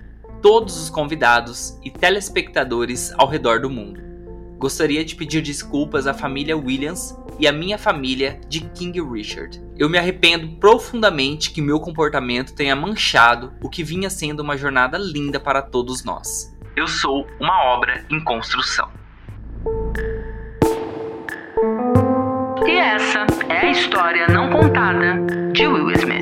todos 0.42 0.82
os 0.82 0.90
convidados 0.90 1.78
e 1.84 1.90
telespectadores 1.90 3.14
ao 3.18 3.28
redor 3.28 3.62
do 3.62 3.70
mundo. 3.70 4.02
Gostaria 4.58 5.06
de 5.06 5.16
pedir 5.16 5.42
desculpas 5.42 6.08
à 6.08 6.14
família 6.14 6.58
Williams 6.58 7.18
e 7.40 7.48
à 7.48 7.54
minha 7.54 7.78
família 7.78 8.42
de 8.50 8.62
King 8.72 9.02
Richard. 9.02 9.62
Eu 9.78 9.88
me 9.88 9.98
arrependo 9.98 10.50
profundamente 10.58 11.52
que 11.52 11.62
meu 11.62 11.80
comportamento 11.80 12.54
tenha 12.54 12.76
manchado 12.76 13.54
o 13.64 13.70
que 13.70 13.82
vinha 13.82 14.10
sendo 14.10 14.42
uma 14.42 14.58
jornada 14.58 14.98
linda 14.98 15.40
para 15.40 15.62
todos 15.62 16.04
nós. 16.04 16.54
Eu 16.76 16.86
sou 16.86 17.26
uma 17.40 17.64
obra 17.64 18.06
em 18.10 18.22
construção. 18.22 18.90
Essa 22.68 23.09
é 23.62 23.68
a 23.68 23.72
História 23.72 24.26
Não 24.30 24.50
Contada, 24.50 25.16
de 25.52 25.68
Will 25.68 25.92
Smith. 25.92 26.19